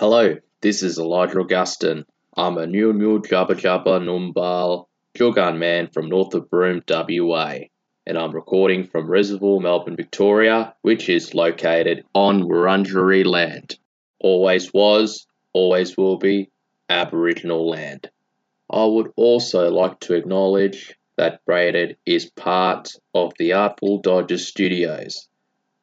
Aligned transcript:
Hello, 0.00 0.36
this 0.60 0.84
is 0.84 0.96
Elijah 0.96 1.40
Augustin. 1.40 2.06
I'm 2.36 2.56
a 2.56 2.66
Nyul 2.66 2.92
Nyul 2.92 3.26
Jabirr 3.26 3.56
Jabirr 3.56 4.00
Numbal 4.00 4.86
Jugan 5.18 5.58
man 5.58 5.88
from 5.88 6.08
north 6.08 6.34
of 6.34 6.48
Broome, 6.48 6.84
WA, 6.88 7.54
and 8.06 8.16
I'm 8.16 8.30
recording 8.30 8.84
from 8.84 9.10
Reservoir, 9.10 9.58
Melbourne, 9.58 9.96
Victoria, 9.96 10.76
which 10.82 11.08
is 11.08 11.34
located 11.34 12.04
on 12.14 12.44
Wurundjeri 12.44 13.26
land. 13.26 13.76
Always 14.20 14.72
was, 14.72 15.26
always 15.52 15.96
will 15.96 16.16
be, 16.16 16.48
Aboriginal 16.88 17.68
land. 17.68 18.08
I 18.70 18.84
would 18.84 19.10
also 19.16 19.68
like 19.72 19.98
to 20.02 20.14
acknowledge 20.14 20.94
that 21.16 21.44
Braided 21.44 21.96
is 22.06 22.30
part 22.30 22.92
of 23.14 23.32
the 23.36 23.54
Artful 23.54 24.00
Dodgers 24.00 24.46
Studios, 24.46 25.28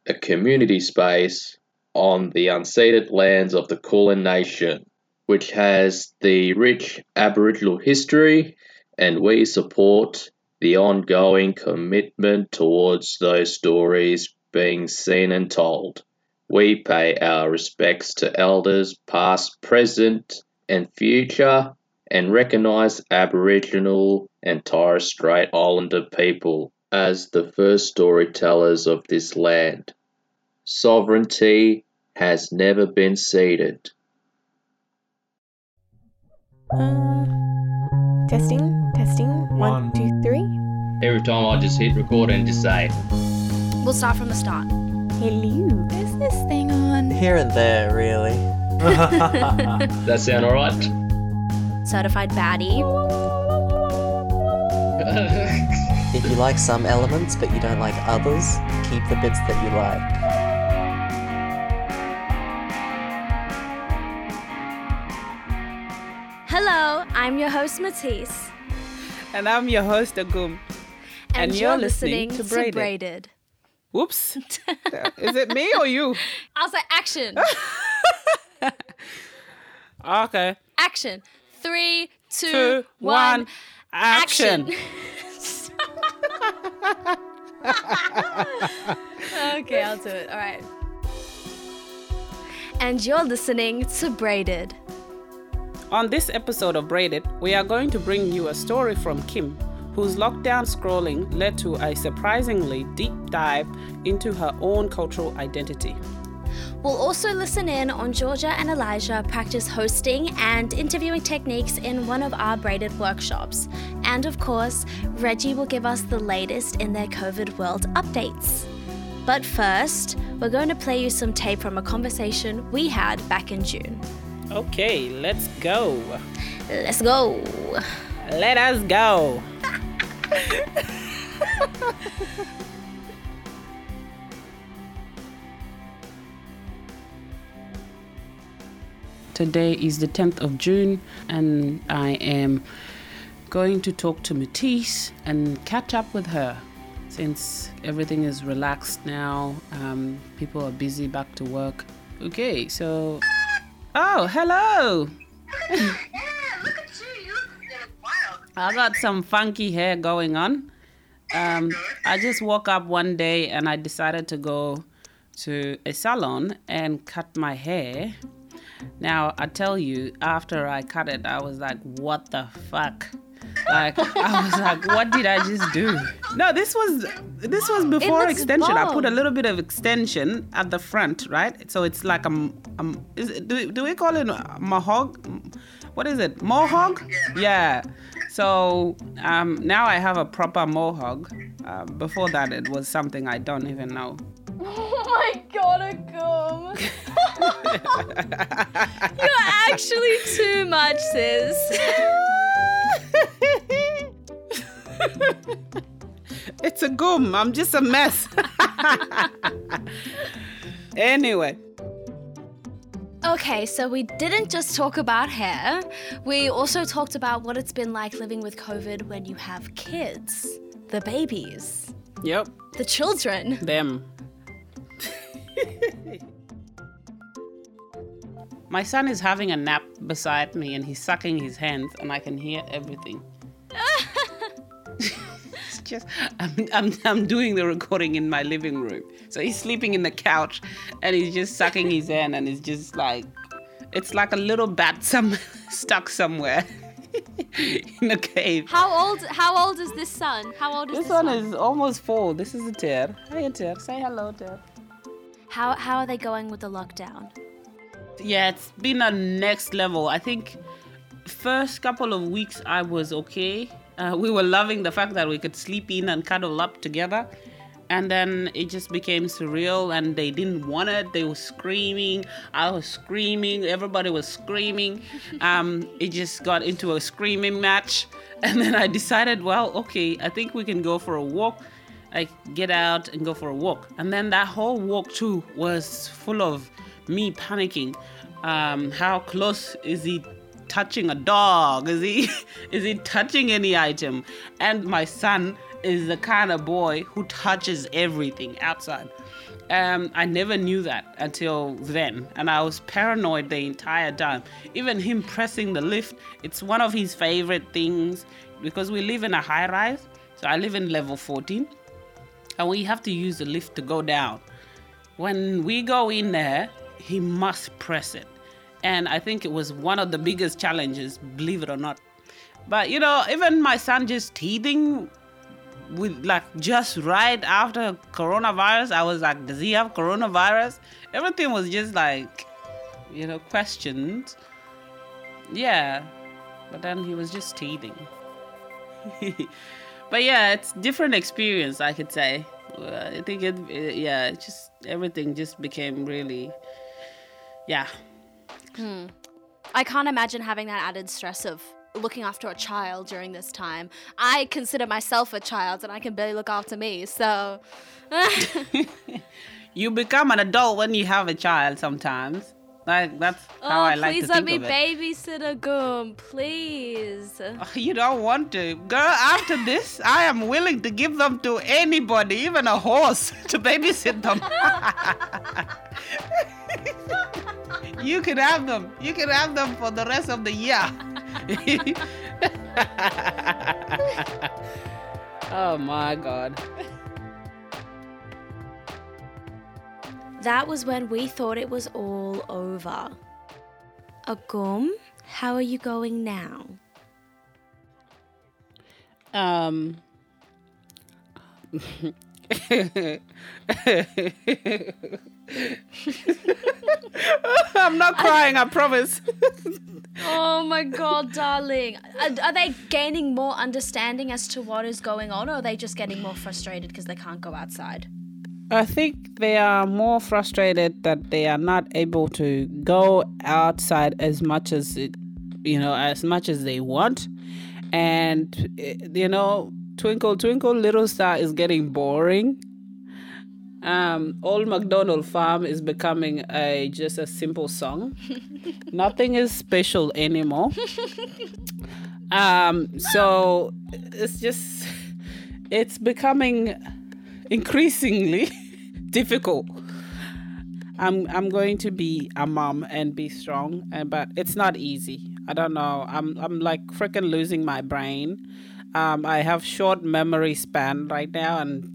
a 0.08 0.14
community 0.14 0.80
space 0.80 1.58
on 1.96 2.30
the 2.32 2.48
unceded 2.48 3.10
lands 3.10 3.56
of 3.56 3.70
the 3.70 3.78
Kulin 3.78 4.22
Nation, 4.22 4.86
which 5.26 5.52
has 5.52 6.14
the 6.20 6.54
rich 6.54 7.02
Aboriginal 7.16 7.78
history, 7.78 8.58
and 8.98 9.22
we 9.22 9.46
support 9.46 10.30
the 10.60 10.78
ongoing 10.78 11.54
commitment 11.54 12.52
towards 12.52 13.18
those 13.18 13.56
stories 13.56 14.36
being 14.52 14.88
seen 14.88 15.32
and 15.32 15.50
told. 15.50 16.04
We 16.50 16.76
pay 16.76 17.16
our 17.16 17.50
respects 17.50 18.16
to 18.16 18.40
elders 18.40 18.98
past, 19.08 19.62
present, 19.62 20.44
and 20.68 20.94
future, 20.96 21.74
and 22.12 22.32
recognise 22.32 23.02
Aboriginal 23.10 24.30
and 24.44 24.64
Torres 24.64 25.06
Strait 25.06 25.50
Islander 25.54 26.04
people 26.04 26.72
as 26.92 27.30
the 27.30 27.52
first 27.54 27.88
storytellers 27.88 28.86
of 28.86 29.06
this 29.08 29.36
land. 29.36 29.94
Sovereignty 30.66 31.85
has 32.16 32.52
never 32.52 32.86
been 32.86 33.16
ceded. 33.16 33.92
Uh, 36.72 37.26
testing, 38.28 38.92
testing. 38.96 39.30
One, 39.58 39.60
One. 39.60 39.92
two, 39.94 40.22
three. 40.24 40.46
Every 41.08 41.22
time 41.22 41.46
I 41.46 41.60
just 41.60 41.80
hit 41.80 41.96
record 41.96 42.32
and 42.32 42.48
just 42.48 42.62
say, 42.62 42.90
We'll 43.84 43.94
start 43.94 44.18
from 44.18 44.30
the 44.30 44.36
start. 44.36 44.68
Hello. 45.20 45.88
Is 45.92 46.18
this 46.18 46.34
thing 46.48 46.72
on? 46.72 47.12
Here 47.12 47.36
and 47.36 47.52
there, 47.52 47.94
really. 47.96 48.32
that 48.80 50.20
sound 50.20 50.46
alright? 50.46 51.88
Certified 51.88 52.32
baddie. 52.32 52.82
If 56.16 56.24
you 56.24 56.36
like 56.38 56.58
some 56.58 56.86
elements 56.86 57.36
but 57.36 57.52
you 57.52 57.60
don't 57.60 57.80
like 57.80 57.94
others, 58.08 58.56
keep 58.90 59.04
the 59.10 59.18
bits 59.22 59.38
that 59.50 59.62
you 59.66 59.70
like. 59.78 60.45
I'm 67.26 67.40
your 67.40 67.50
host 67.50 67.80
Matisse. 67.82 68.52
and 69.34 69.50
I'm 69.50 69.68
your 69.68 69.82
host, 69.82 70.14
Agum. 70.18 70.60
And 71.34 71.56
you're 71.56 71.76
listening 71.76 72.30
to 72.30 72.44
Braided. 72.44 72.74
Braided. 72.76 73.30
Whoops. 73.92 74.38
Is 75.18 75.36
it 75.36 75.52
me 75.52 75.74
or 75.80 75.88
you? 75.88 76.14
I'll 76.56 76.70
say 76.70 76.78
action. 76.92 77.36
Okay. 80.06 80.56
action. 80.78 81.24
Three, 81.64 82.12
two, 82.30 82.52
Two, 82.52 82.86
one. 83.00 83.40
one, 83.40 83.48
action. 83.92 84.68
okay, 89.56 89.82
I'll 89.82 89.98
do 89.98 90.10
it. 90.10 90.30
All 90.30 90.38
right. 90.38 90.64
And 92.80 93.04
you're 93.04 93.24
listening 93.24 93.86
to 93.98 94.12
Braided. 94.12 94.76
On 95.96 96.10
this 96.10 96.30
episode 96.30 96.76
of 96.76 96.90
Braided, 96.90 97.26
we 97.40 97.54
are 97.54 97.64
going 97.64 97.90
to 97.92 98.00
bring 98.00 98.30
you 98.30 98.50
a 98.50 98.54
story 98.54 98.96
from 98.96 99.24
Kim, 99.28 99.58
whose 99.96 100.18
lockdown 100.18 100.68
scrolling 100.68 101.34
led 101.34 101.58
to 101.60 101.76
a 101.76 101.96
surprisingly 101.96 102.84
deep 102.96 103.14
dive 103.30 103.66
into 104.04 104.34
her 104.34 104.54
own 104.60 104.90
cultural 104.90 105.34
identity. 105.38 105.96
We'll 106.84 106.98
also 106.98 107.32
listen 107.32 107.70
in 107.70 107.90
on 107.90 108.12
Georgia 108.12 108.50
and 108.60 108.70
Elijah 108.70 109.24
practice 109.30 109.70
hosting 109.70 110.32
and 110.38 110.74
interviewing 110.74 111.22
techniques 111.22 111.78
in 111.78 112.06
one 112.06 112.24
of 112.24 112.34
our 112.34 112.58
braided 112.58 112.92
workshops. 113.00 113.70
And 114.04 114.26
of 114.26 114.38
course, 114.38 114.86
Reggie 115.20 115.54
will 115.54 115.66
give 115.66 115.86
us 115.86 116.02
the 116.02 116.20
latest 116.20 116.82
in 116.82 116.92
their 116.92 117.08
COVID 117.08 117.58
world 117.58 117.84
updates. 117.94 118.66
But 119.26 119.46
first, 119.46 120.18
we're 120.42 120.50
going 120.50 120.68
to 120.68 120.76
play 120.76 121.02
you 121.02 121.10
some 121.10 121.32
tape 121.32 121.60
from 121.60 121.78
a 121.78 121.82
conversation 121.82 122.70
we 122.70 122.90
had 122.90 123.26
back 123.30 123.54
in 123.54 123.64
June. 123.64 124.02
Okay, 124.52 125.10
let's 125.10 125.48
go. 125.60 126.02
Let's 126.70 127.02
go. 127.02 127.44
Let 128.30 128.58
us 128.58 128.80
go. 128.84 129.42
Today 139.34 139.74
is 139.74 140.00
the 140.00 140.08
10th 140.08 140.40
of 140.42 140.58
June, 140.58 141.02
and 141.28 141.84
I 141.90 142.12
am 142.12 142.64
going 143.50 143.82
to 143.82 143.92
talk 143.92 144.22
to 144.24 144.34
Matisse 144.34 145.12
and 145.26 145.64
catch 145.66 145.94
up 145.94 146.14
with 146.14 146.28
her 146.28 146.58
since 147.10 147.72
everything 147.84 148.24
is 148.24 148.44
relaxed 148.44 149.06
now. 149.06 149.56
Um, 149.72 150.20
people 150.38 150.64
are 150.64 150.72
busy 150.72 151.08
back 151.08 151.34
to 151.36 151.44
work. 151.44 151.84
Okay, 152.22 152.68
so. 152.68 153.20
Oh, 153.98 154.28
hello! 154.28 155.08
Yeah, 155.70 155.78
look 156.66 156.78
at 156.78 157.00
you. 157.00 157.28
You 157.28 157.70
look 157.70 157.90
wild. 158.04 158.42
I 158.58 158.74
got 158.74 158.98
some 158.98 159.24
funky 159.24 159.72
hair 159.72 159.96
going 159.96 160.36
on. 160.36 160.70
Um, 161.34 161.72
I 162.06 162.18
just 162.18 162.42
woke 162.42 162.68
up 162.68 162.88
one 162.88 163.16
day 163.16 163.48
and 163.48 163.70
I 163.70 163.78
decided 163.78 164.28
to 164.28 164.38
go 164.38 164.84
to 165.38 165.78
a 165.86 165.94
salon 165.94 166.58
and 166.68 167.06
cut 167.06 167.38
my 167.38 167.54
hair. 167.54 168.14
Now, 169.00 169.34
I 169.38 169.46
tell 169.46 169.78
you, 169.78 170.12
after 170.22 170.68
I 170.68 170.82
cut 170.82 171.08
it, 171.08 171.26
I 171.26 171.42
was 171.42 171.60
like, 171.60 171.82
what 171.82 172.32
the 172.32 172.50
fuck? 172.70 173.08
Like, 173.70 173.98
I 174.00 174.44
was 174.46 174.60
like, 174.60 174.86
what 174.88 175.12
did 175.12 175.26
I 175.26 175.38
just 175.44 175.72
do? 175.74 175.98
No, 176.36 176.52
this 176.54 176.74
was 176.76 177.06
this 177.38 177.68
was 177.70 177.86
before 177.86 178.20
looks 178.20 178.32
extension. 178.34 178.78
I 178.78 178.92
put 178.94 179.06
a 179.06 179.10
little 179.10 179.32
bit 179.32 179.46
of 179.46 179.60
extension 179.60 180.48
at 180.54 180.72
the 180.72 180.80
front, 180.80 181.28
right? 181.30 181.70
So 181.72 181.84
it's 181.84 182.04
like 182.04 182.26
a, 182.26 182.30
m- 182.30 182.54
um, 182.80 183.06
is 183.16 183.30
it, 183.30 183.48
do, 183.48 183.72
do 183.72 183.84
we 183.84 183.96
call 183.96 184.16
it 184.16 184.30
a 184.30 184.58
mohawk? 184.60 185.18
What 185.96 186.08
is 186.08 186.20
it? 186.20 186.42
Mohawk? 186.42 187.04
Yeah. 187.38 187.82
So 188.30 188.96
um, 189.24 189.56
now 189.62 189.86
I 189.86 189.96
have 189.96 190.18
a 190.18 190.26
proper 190.26 190.66
mohawk. 190.68 191.30
Uh, 191.66 191.86
before 191.86 192.30
that, 192.30 192.52
it 192.54 192.70
was 192.70 192.88
something 192.88 193.28
I 193.28 193.38
don't 193.40 193.68
even 193.68 193.90
know. 193.90 194.18
Oh 194.68 195.04
my 195.06 195.44
god, 195.54 195.82
Agum. 195.82 196.76
You're 199.22 199.46
actually 199.70 200.18
too 200.36 200.66
much, 200.66 200.98
sis. 201.12 201.58
It's 206.64 206.84
a 206.84 206.90
gum. 206.90 207.36
I'm 207.36 207.52
just 207.54 207.74
a 207.74 207.82
mess. 207.82 208.28
anyway, 210.98 211.58
Okay, 213.26 213.66
so 213.66 213.88
we 213.88 214.04
didn't 214.04 214.52
just 214.52 214.76
talk 214.76 214.98
about 214.98 215.30
hair, 215.30 215.82
we 216.26 216.50
also 216.50 216.86
talked 216.86 217.16
about 217.16 217.42
what 217.42 217.58
it's 217.58 217.72
been 217.72 217.92
like 217.92 218.14
living 218.14 218.40
with 218.40 218.56
COVID 218.56 219.02
when 219.08 219.26
you 219.26 219.34
have 219.34 219.74
kids, 219.74 220.60
the 220.90 221.02
babies, 221.02 221.92
yep, 222.24 222.48
the 222.78 222.86
children. 222.86 223.58
them. 223.64 224.06
My 228.70 228.84
son 228.84 229.08
is 229.08 229.20
having 229.20 229.52
a 229.52 229.58
nap 229.58 229.84
beside 230.06 230.56
me 230.56 230.76
and 230.76 230.84
he's 230.84 231.00
sucking 231.00 231.38
his 231.38 231.56
hands, 231.56 231.94
and 232.00 232.12
I 232.12 232.20
can 232.20 232.38
hear 232.38 232.62
everything. 232.70 233.22
it's 235.00 235.82
just, 235.84 236.06
I'm, 236.40 236.68
I'm, 236.74 236.92
I'm 237.06 237.26
doing 237.28 237.56
the 237.56 237.66
recording 237.66 238.16
in 238.16 238.30
my 238.30 238.44
living 238.44 238.82
room. 238.82 239.04
So 239.30 239.40
he's 239.40 239.58
sleeping 239.58 239.94
in 239.94 240.04
the 240.04 240.12
couch 240.12 240.62
and 241.02 241.16
he's 241.16 241.34
just 241.34 241.56
sucking 241.56 241.90
his 241.90 242.08
hand, 242.08 242.36
and 242.36 242.50
it's 242.50 242.60
just 242.60 242.96
like, 242.96 243.26
it's 243.94 244.14
like 244.14 244.34
a 244.34 244.38
little 244.38 244.68
bat 244.68 245.04
some, 245.04 245.38
stuck 245.70 246.10
somewhere 246.10 246.66
in 248.02 248.12
a 248.12 248.18
cave. 248.18 248.70
How 248.70 248.90
old 248.90 249.24
how 249.26 249.68
old 249.68 249.80
is 249.80 249.92
this 249.94 250.10
son? 250.10 250.54
How 250.60 250.74
old 250.74 250.92
is 250.92 250.98
This 250.98 251.08
this, 251.08 251.14
one 251.14 251.28
is 251.30 251.54
almost 251.54 252.02
four. 252.02 252.34
This 252.34 252.54
is 252.56 252.68
a 252.68 252.72
tear. 252.72 253.16
Hey, 253.30 253.50
tear. 253.50 253.76
Say 253.80 254.00
hello, 254.00 254.32
tear. 254.32 254.60
How 255.56 255.74
how 255.74 256.00
are 256.00 256.06
they 256.06 256.18
going 256.18 256.50
with 256.50 256.60
the 256.60 256.70
lockdown? 256.70 257.32
Yeah, 258.20 258.50
it's 258.50 258.74
been 258.82 259.02
a 259.02 259.10
next 259.10 259.74
level. 259.74 260.10
I 260.10 260.20
think 260.20 260.58
first 261.28 261.82
couple 261.82 262.12
of 262.14 262.28
weeks 262.28 262.62
I 262.66 262.82
was 262.82 263.14
okay. 263.14 263.70
Uh, 263.98 264.18
we 264.20 264.30
were 264.30 264.44
loving 264.44 264.84
the 264.84 264.92
fact 264.92 265.14
that 265.14 265.30
we 265.30 265.38
could 265.40 265.56
sleep 265.56 265.90
in 265.90 266.10
and 266.10 266.26
cuddle 266.26 266.60
up 266.60 266.82
together. 266.82 267.26
and 267.96 268.10
then 268.10 268.50
it 268.60 268.68
just 268.74 268.90
became 268.90 269.26
surreal 269.26 269.96
and 269.96 270.16
they 270.20 270.32
didn't 270.38 270.64
want 270.68 270.90
it 270.90 271.12
they 271.14 271.24
were 271.24 271.42
screaming 271.52 272.26
i 272.62 272.66
was 272.76 272.86
screaming 272.94 273.66
everybody 273.74 274.10
was 274.10 274.28
screaming 274.28 274.94
um, 275.50 275.68
it 276.00 276.10
just 276.22 276.44
got 276.44 276.64
into 276.64 276.96
a 276.96 277.00
screaming 277.10 277.62
match 277.62 278.08
and 278.48 278.60
then 278.64 278.74
i 278.84 278.88
decided 278.88 279.44
well 279.52 279.68
okay 279.82 280.18
i 280.28 280.30
think 280.38 280.58
we 280.60 280.64
can 280.72 280.82
go 280.82 280.98
for 280.98 281.16
a 281.24 281.28
walk 281.40 281.62
like 282.16 282.30
get 282.56 282.72
out 282.72 283.10
and 283.10 283.24
go 283.24 283.34
for 283.34 283.50
a 283.50 283.54
walk. 283.54 283.90
And 283.98 284.12
then 284.12 284.30
that 284.32 284.48
whole 284.48 284.80
walk 284.80 285.12
too 285.12 285.44
was 285.56 286.08
full 286.08 286.42
of 286.42 286.72
me 287.08 287.32
panicking. 287.32 287.96
Um, 288.44 288.90
how 288.92 289.20
close 289.20 289.76
is 289.84 290.04
he 290.04 290.24
touching 290.70 291.10
a 291.10 291.16
dog? 291.16 291.90
Is 291.90 292.02
he 292.02 292.30
is 292.72 292.84
he 292.84 292.96
touching 292.96 293.52
any 293.52 293.78
item? 293.78 294.24
And 294.60 294.86
my 294.86 295.06
son 295.06 295.58
is 295.84 296.08
the 296.08 296.18
kind 296.18 296.52
of 296.52 296.66
boy 296.66 297.04
who 297.04 297.26
touches 297.26 297.88
everything 297.94 298.60
outside. 298.62 299.10
Um, 299.70 300.12
I 300.14 300.26
never 300.26 300.58
knew 300.58 300.84
that 300.84 301.16
until 301.18 301.74
then, 301.76 302.28
and 302.36 302.52
I 302.52 302.62
was 302.62 302.82
paranoid 302.82 303.50
the 303.50 303.66
entire 303.66 304.12
time. 304.12 304.44
Even 304.76 305.00
him 305.00 305.24
pressing 305.24 305.74
the 305.74 305.82
lift, 305.82 306.16
it's 306.44 306.62
one 306.62 306.82
of 306.82 306.94
his 306.94 307.16
favorite 307.16 307.74
things 307.74 308.28
because 308.62 308.92
we 308.92 309.02
live 309.02 309.24
in 309.24 309.34
a 309.34 309.42
high 309.42 309.68
rise. 309.68 310.08
So 310.36 310.48
I 310.48 310.58
live 310.58 310.76
in 310.76 310.90
level 310.90 311.18
14, 311.18 311.68
and 312.58 312.68
we 312.68 312.84
have 312.84 313.02
to 313.04 313.12
use 313.12 313.38
the 313.38 313.46
lift 313.46 313.76
to 313.76 313.82
go 313.82 314.02
down. 314.02 314.40
When 315.18 315.64
we 315.64 315.82
go 315.82 316.10
in 316.10 316.32
there, 316.32 316.70
he 316.98 317.20
must 317.20 317.78
press 317.80 318.16
it. 318.16 318.28
And 318.84 319.08
I 319.08 319.20
think 319.20 319.46
it 319.46 319.52
was 319.52 319.74
one 319.74 320.00
of 320.00 320.12
the 320.12 320.18
biggest 320.18 320.60
challenges, 320.60 321.18
believe 321.18 321.64
it 321.64 321.70
or 321.70 321.78
not. 321.78 322.00
But 322.68 322.90
you 322.90 323.00
know, 323.00 323.24
even 323.30 323.62
my 323.62 323.78
son 323.78 324.08
just 324.08 324.36
teething 324.36 325.10
with 325.92 326.26
like 326.26 326.44
just 326.60 326.98
right 326.98 327.44
after 327.44 327.98
coronavirus, 328.12 328.92
I 328.92 329.04
was 329.04 329.22
like, 329.22 329.46
does 329.46 329.60
he 329.60 329.72
have 329.74 329.94
coronavirus? 329.94 330.80
Everything 331.14 331.52
was 331.52 331.70
just 331.70 331.94
like, 331.94 332.46
you 333.14 333.28
know, 333.28 333.40
questioned. 333.40 334.36
Yeah. 335.54 336.04
But 336.72 336.82
then 336.82 337.04
he 337.04 337.14
was 337.16 337.32
just 337.32 337.56
teething. 337.56 337.96
but 340.10 340.24
yeah, 340.24 340.54
it's 340.54 340.74
different 340.74 341.16
experience, 341.16 341.82
I 341.82 341.94
could 341.94 342.12
say. 342.12 342.46
Uh, 342.78 343.12
I 343.18 343.22
think 343.22 343.44
it, 343.44 343.56
it 343.70 343.96
yeah, 343.96 344.28
it 344.28 344.42
just 344.42 344.72
everything 344.86 345.34
just 345.36 345.62
became 345.62 346.06
really, 346.06 346.52
yeah, 347.68 347.88
I 349.74 349.84
can't 349.84 350.08
imagine 350.08 350.42
having 350.42 350.68
that 350.68 350.84
added 350.88 351.10
stress 351.10 351.46
of 351.46 351.62
looking 351.94 352.24
after 352.24 352.48
a 352.50 352.56
child 352.56 353.08
during 353.08 353.32
this 353.32 353.52
time. 353.52 353.90
I 354.18 354.46
consider 354.52 354.86
myself 354.86 355.34
a 355.34 355.40
child 355.40 355.84
and 355.84 355.92
I 355.92 356.00
can 356.00 356.14
barely 356.14 356.34
look 356.34 356.50
after 356.50 356.76
me. 356.76 357.06
So 357.06 357.62
you 359.74 359.92
become 359.92 360.32
an 360.32 360.40
adult 360.40 360.78
when 360.78 360.94
you 360.94 361.06
have 361.06 361.28
a 361.28 361.34
child 361.34 361.80
sometimes. 361.80 362.55
Like 362.86 363.18
that's 363.18 363.42
oh, 363.64 363.70
how 363.70 363.82
oh, 363.82 363.84
I 363.84 363.96
like 363.96 364.22
to 364.22 364.28
think 364.28 364.32
of 364.32 364.38
it. 364.38 364.46
Please 364.46 364.62
let 364.62 365.40
me 365.40 365.42
babysit 365.42 365.42
Agum, 365.42 366.16
please. 366.18 367.42
You 367.76 367.94
don't 367.96 368.22
want 368.22 368.52
to. 368.52 368.76
Girl, 368.88 369.00
after 369.34 369.58
this, 369.66 370.00
I 370.06 370.26
am 370.26 370.48
willing 370.48 370.82
to 370.82 370.92
give 370.92 371.18
them 371.18 371.40
to 371.40 371.58
anybody, 371.66 372.36
even 372.46 372.68
a 372.68 372.78
horse, 372.78 373.34
to 373.48 373.58
babysit 373.58 374.22
them. 374.22 374.40
you 378.06 378.22
can 378.22 378.38
have 378.38 378.68
them. 378.68 378.92
You 379.02 379.14
can 379.14 379.30
have 379.30 379.56
them 379.56 379.76
for 379.78 379.90
the 379.90 380.06
rest 380.06 380.30
of 380.30 380.46
the 380.46 380.52
year. 380.54 380.86
oh 385.52 385.78
my 385.80 386.16
god. 386.16 386.54
That 390.46 390.68
was 390.68 390.86
when 390.86 391.10
we 391.10 391.26
thought 391.26 391.58
it 391.58 391.72
was 391.72 391.88
all 391.96 392.46
over. 392.50 393.10
Agum, 394.28 394.92
how 395.26 395.56
are 395.56 395.62
you 395.62 395.80
going 395.80 396.24
now? 396.24 396.68
Um. 399.34 399.98
I'm 407.76 407.98
not 407.98 408.16
crying, 408.20 408.56
I 408.56 408.66
promise. 408.72 409.22
Oh 410.28 410.64
my 410.64 410.84
god, 410.84 411.34
darling. 411.34 411.98
Are, 412.20 412.30
are 412.44 412.54
they 412.54 412.76
gaining 412.90 413.34
more 413.34 413.54
understanding 413.54 414.32
as 414.32 414.48
to 414.50 414.62
what 414.62 414.86
is 414.86 415.00
going 415.02 415.32
on, 415.32 415.50
or 415.50 415.54
are 415.54 415.62
they 415.64 415.76
just 415.76 415.98
getting 415.98 416.22
more 416.22 416.36
frustrated 416.36 416.90
because 416.90 417.06
they 417.06 417.16
can't 417.16 417.42
go 417.42 417.56
outside? 417.56 418.08
I 418.72 418.86
think 418.86 419.40
they 419.40 419.58
are 419.58 419.86
more 419.86 420.20
frustrated 420.20 421.04
that 421.04 421.30
they 421.30 421.48
are 421.48 421.58
not 421.58 421.88
able 421.94 422.28
to 422.30 422.66
go 422.84 423.24
outside 423.44 424.16
as 424.20 424.42
much 424.42 424.72
as 424.72 424.98
it, 424.98 425.16
you 425.64 425.80
know, 425.80 425.94
as 425.94 426.24
much 426.24 426.50
as 426.50 426.64
they 426.64 426.80
want. 426.80 427.28
And 427.94 428.74
eh, 428.78 428.96
you 429.14 429.28
know, 429.28 429.72
Twinkle 429.98 430.38
Twinkle 430.38 430.74
Little 430.74 431.08
Star 431.08 431.38
is 431.38 431.54
getting 431.54 431.90
boring. 431.90 432.62
Um, 433.84 434.40
Old 434.42 434.68
MacDonald 434.68 435.28
Farm 435.28 435.64
is 435.64 435.80
becoming 435.80 436.44
a 436.50 436.90
just 436.92 437.20
a 437.20 437.28
simple 437.28 437.68
song. 437.68 438.16
Nothing 438.92 439.36
is 439.36 439.52
special 439.52 440.12
anymore. 440.16 440.70
Um, 442.32 442.98
so 442.98 443.72
it's 443.94 444.40
just 444.40 444.88
it's 445.70 445.98
becoming 445.98 446.74
increasingly 447.50 448.50
difficult. 449.10 449.68
I'm 450.98 451.28
I'm 451.30 451.50
going 451.50 451.78
to 451.80 451.92
be 451.92 452.32
a 452.36 452.48
mom 452.48 452.86
and 452.90 453.14
be 453.16 453.28
strong, 453.30 453.84
and 453.92 454.10
but 454.10 454.30
it's 454.36 454.56
not 454.56 454.78
easy. 454.78 455.36
I 455.48 455.54
don't 455.54 455.74
know. 455.74 456.06
I'm 456.08 456.38
I'm 456.38 456.60
like 456.60 456.86
freaking 456.88 457.30
losing 457.30 457.66
my 457.66 457.82
brain. 457.82 458.48
Um, 458.94 459.26
I 459.26 459.40
have 459.40 459.66
short 459.66 460.04
memory 460.04 460.54
span 460.54 461.10
right 461.10 461.30
now, 461.32 461.60
and 461.60 461.90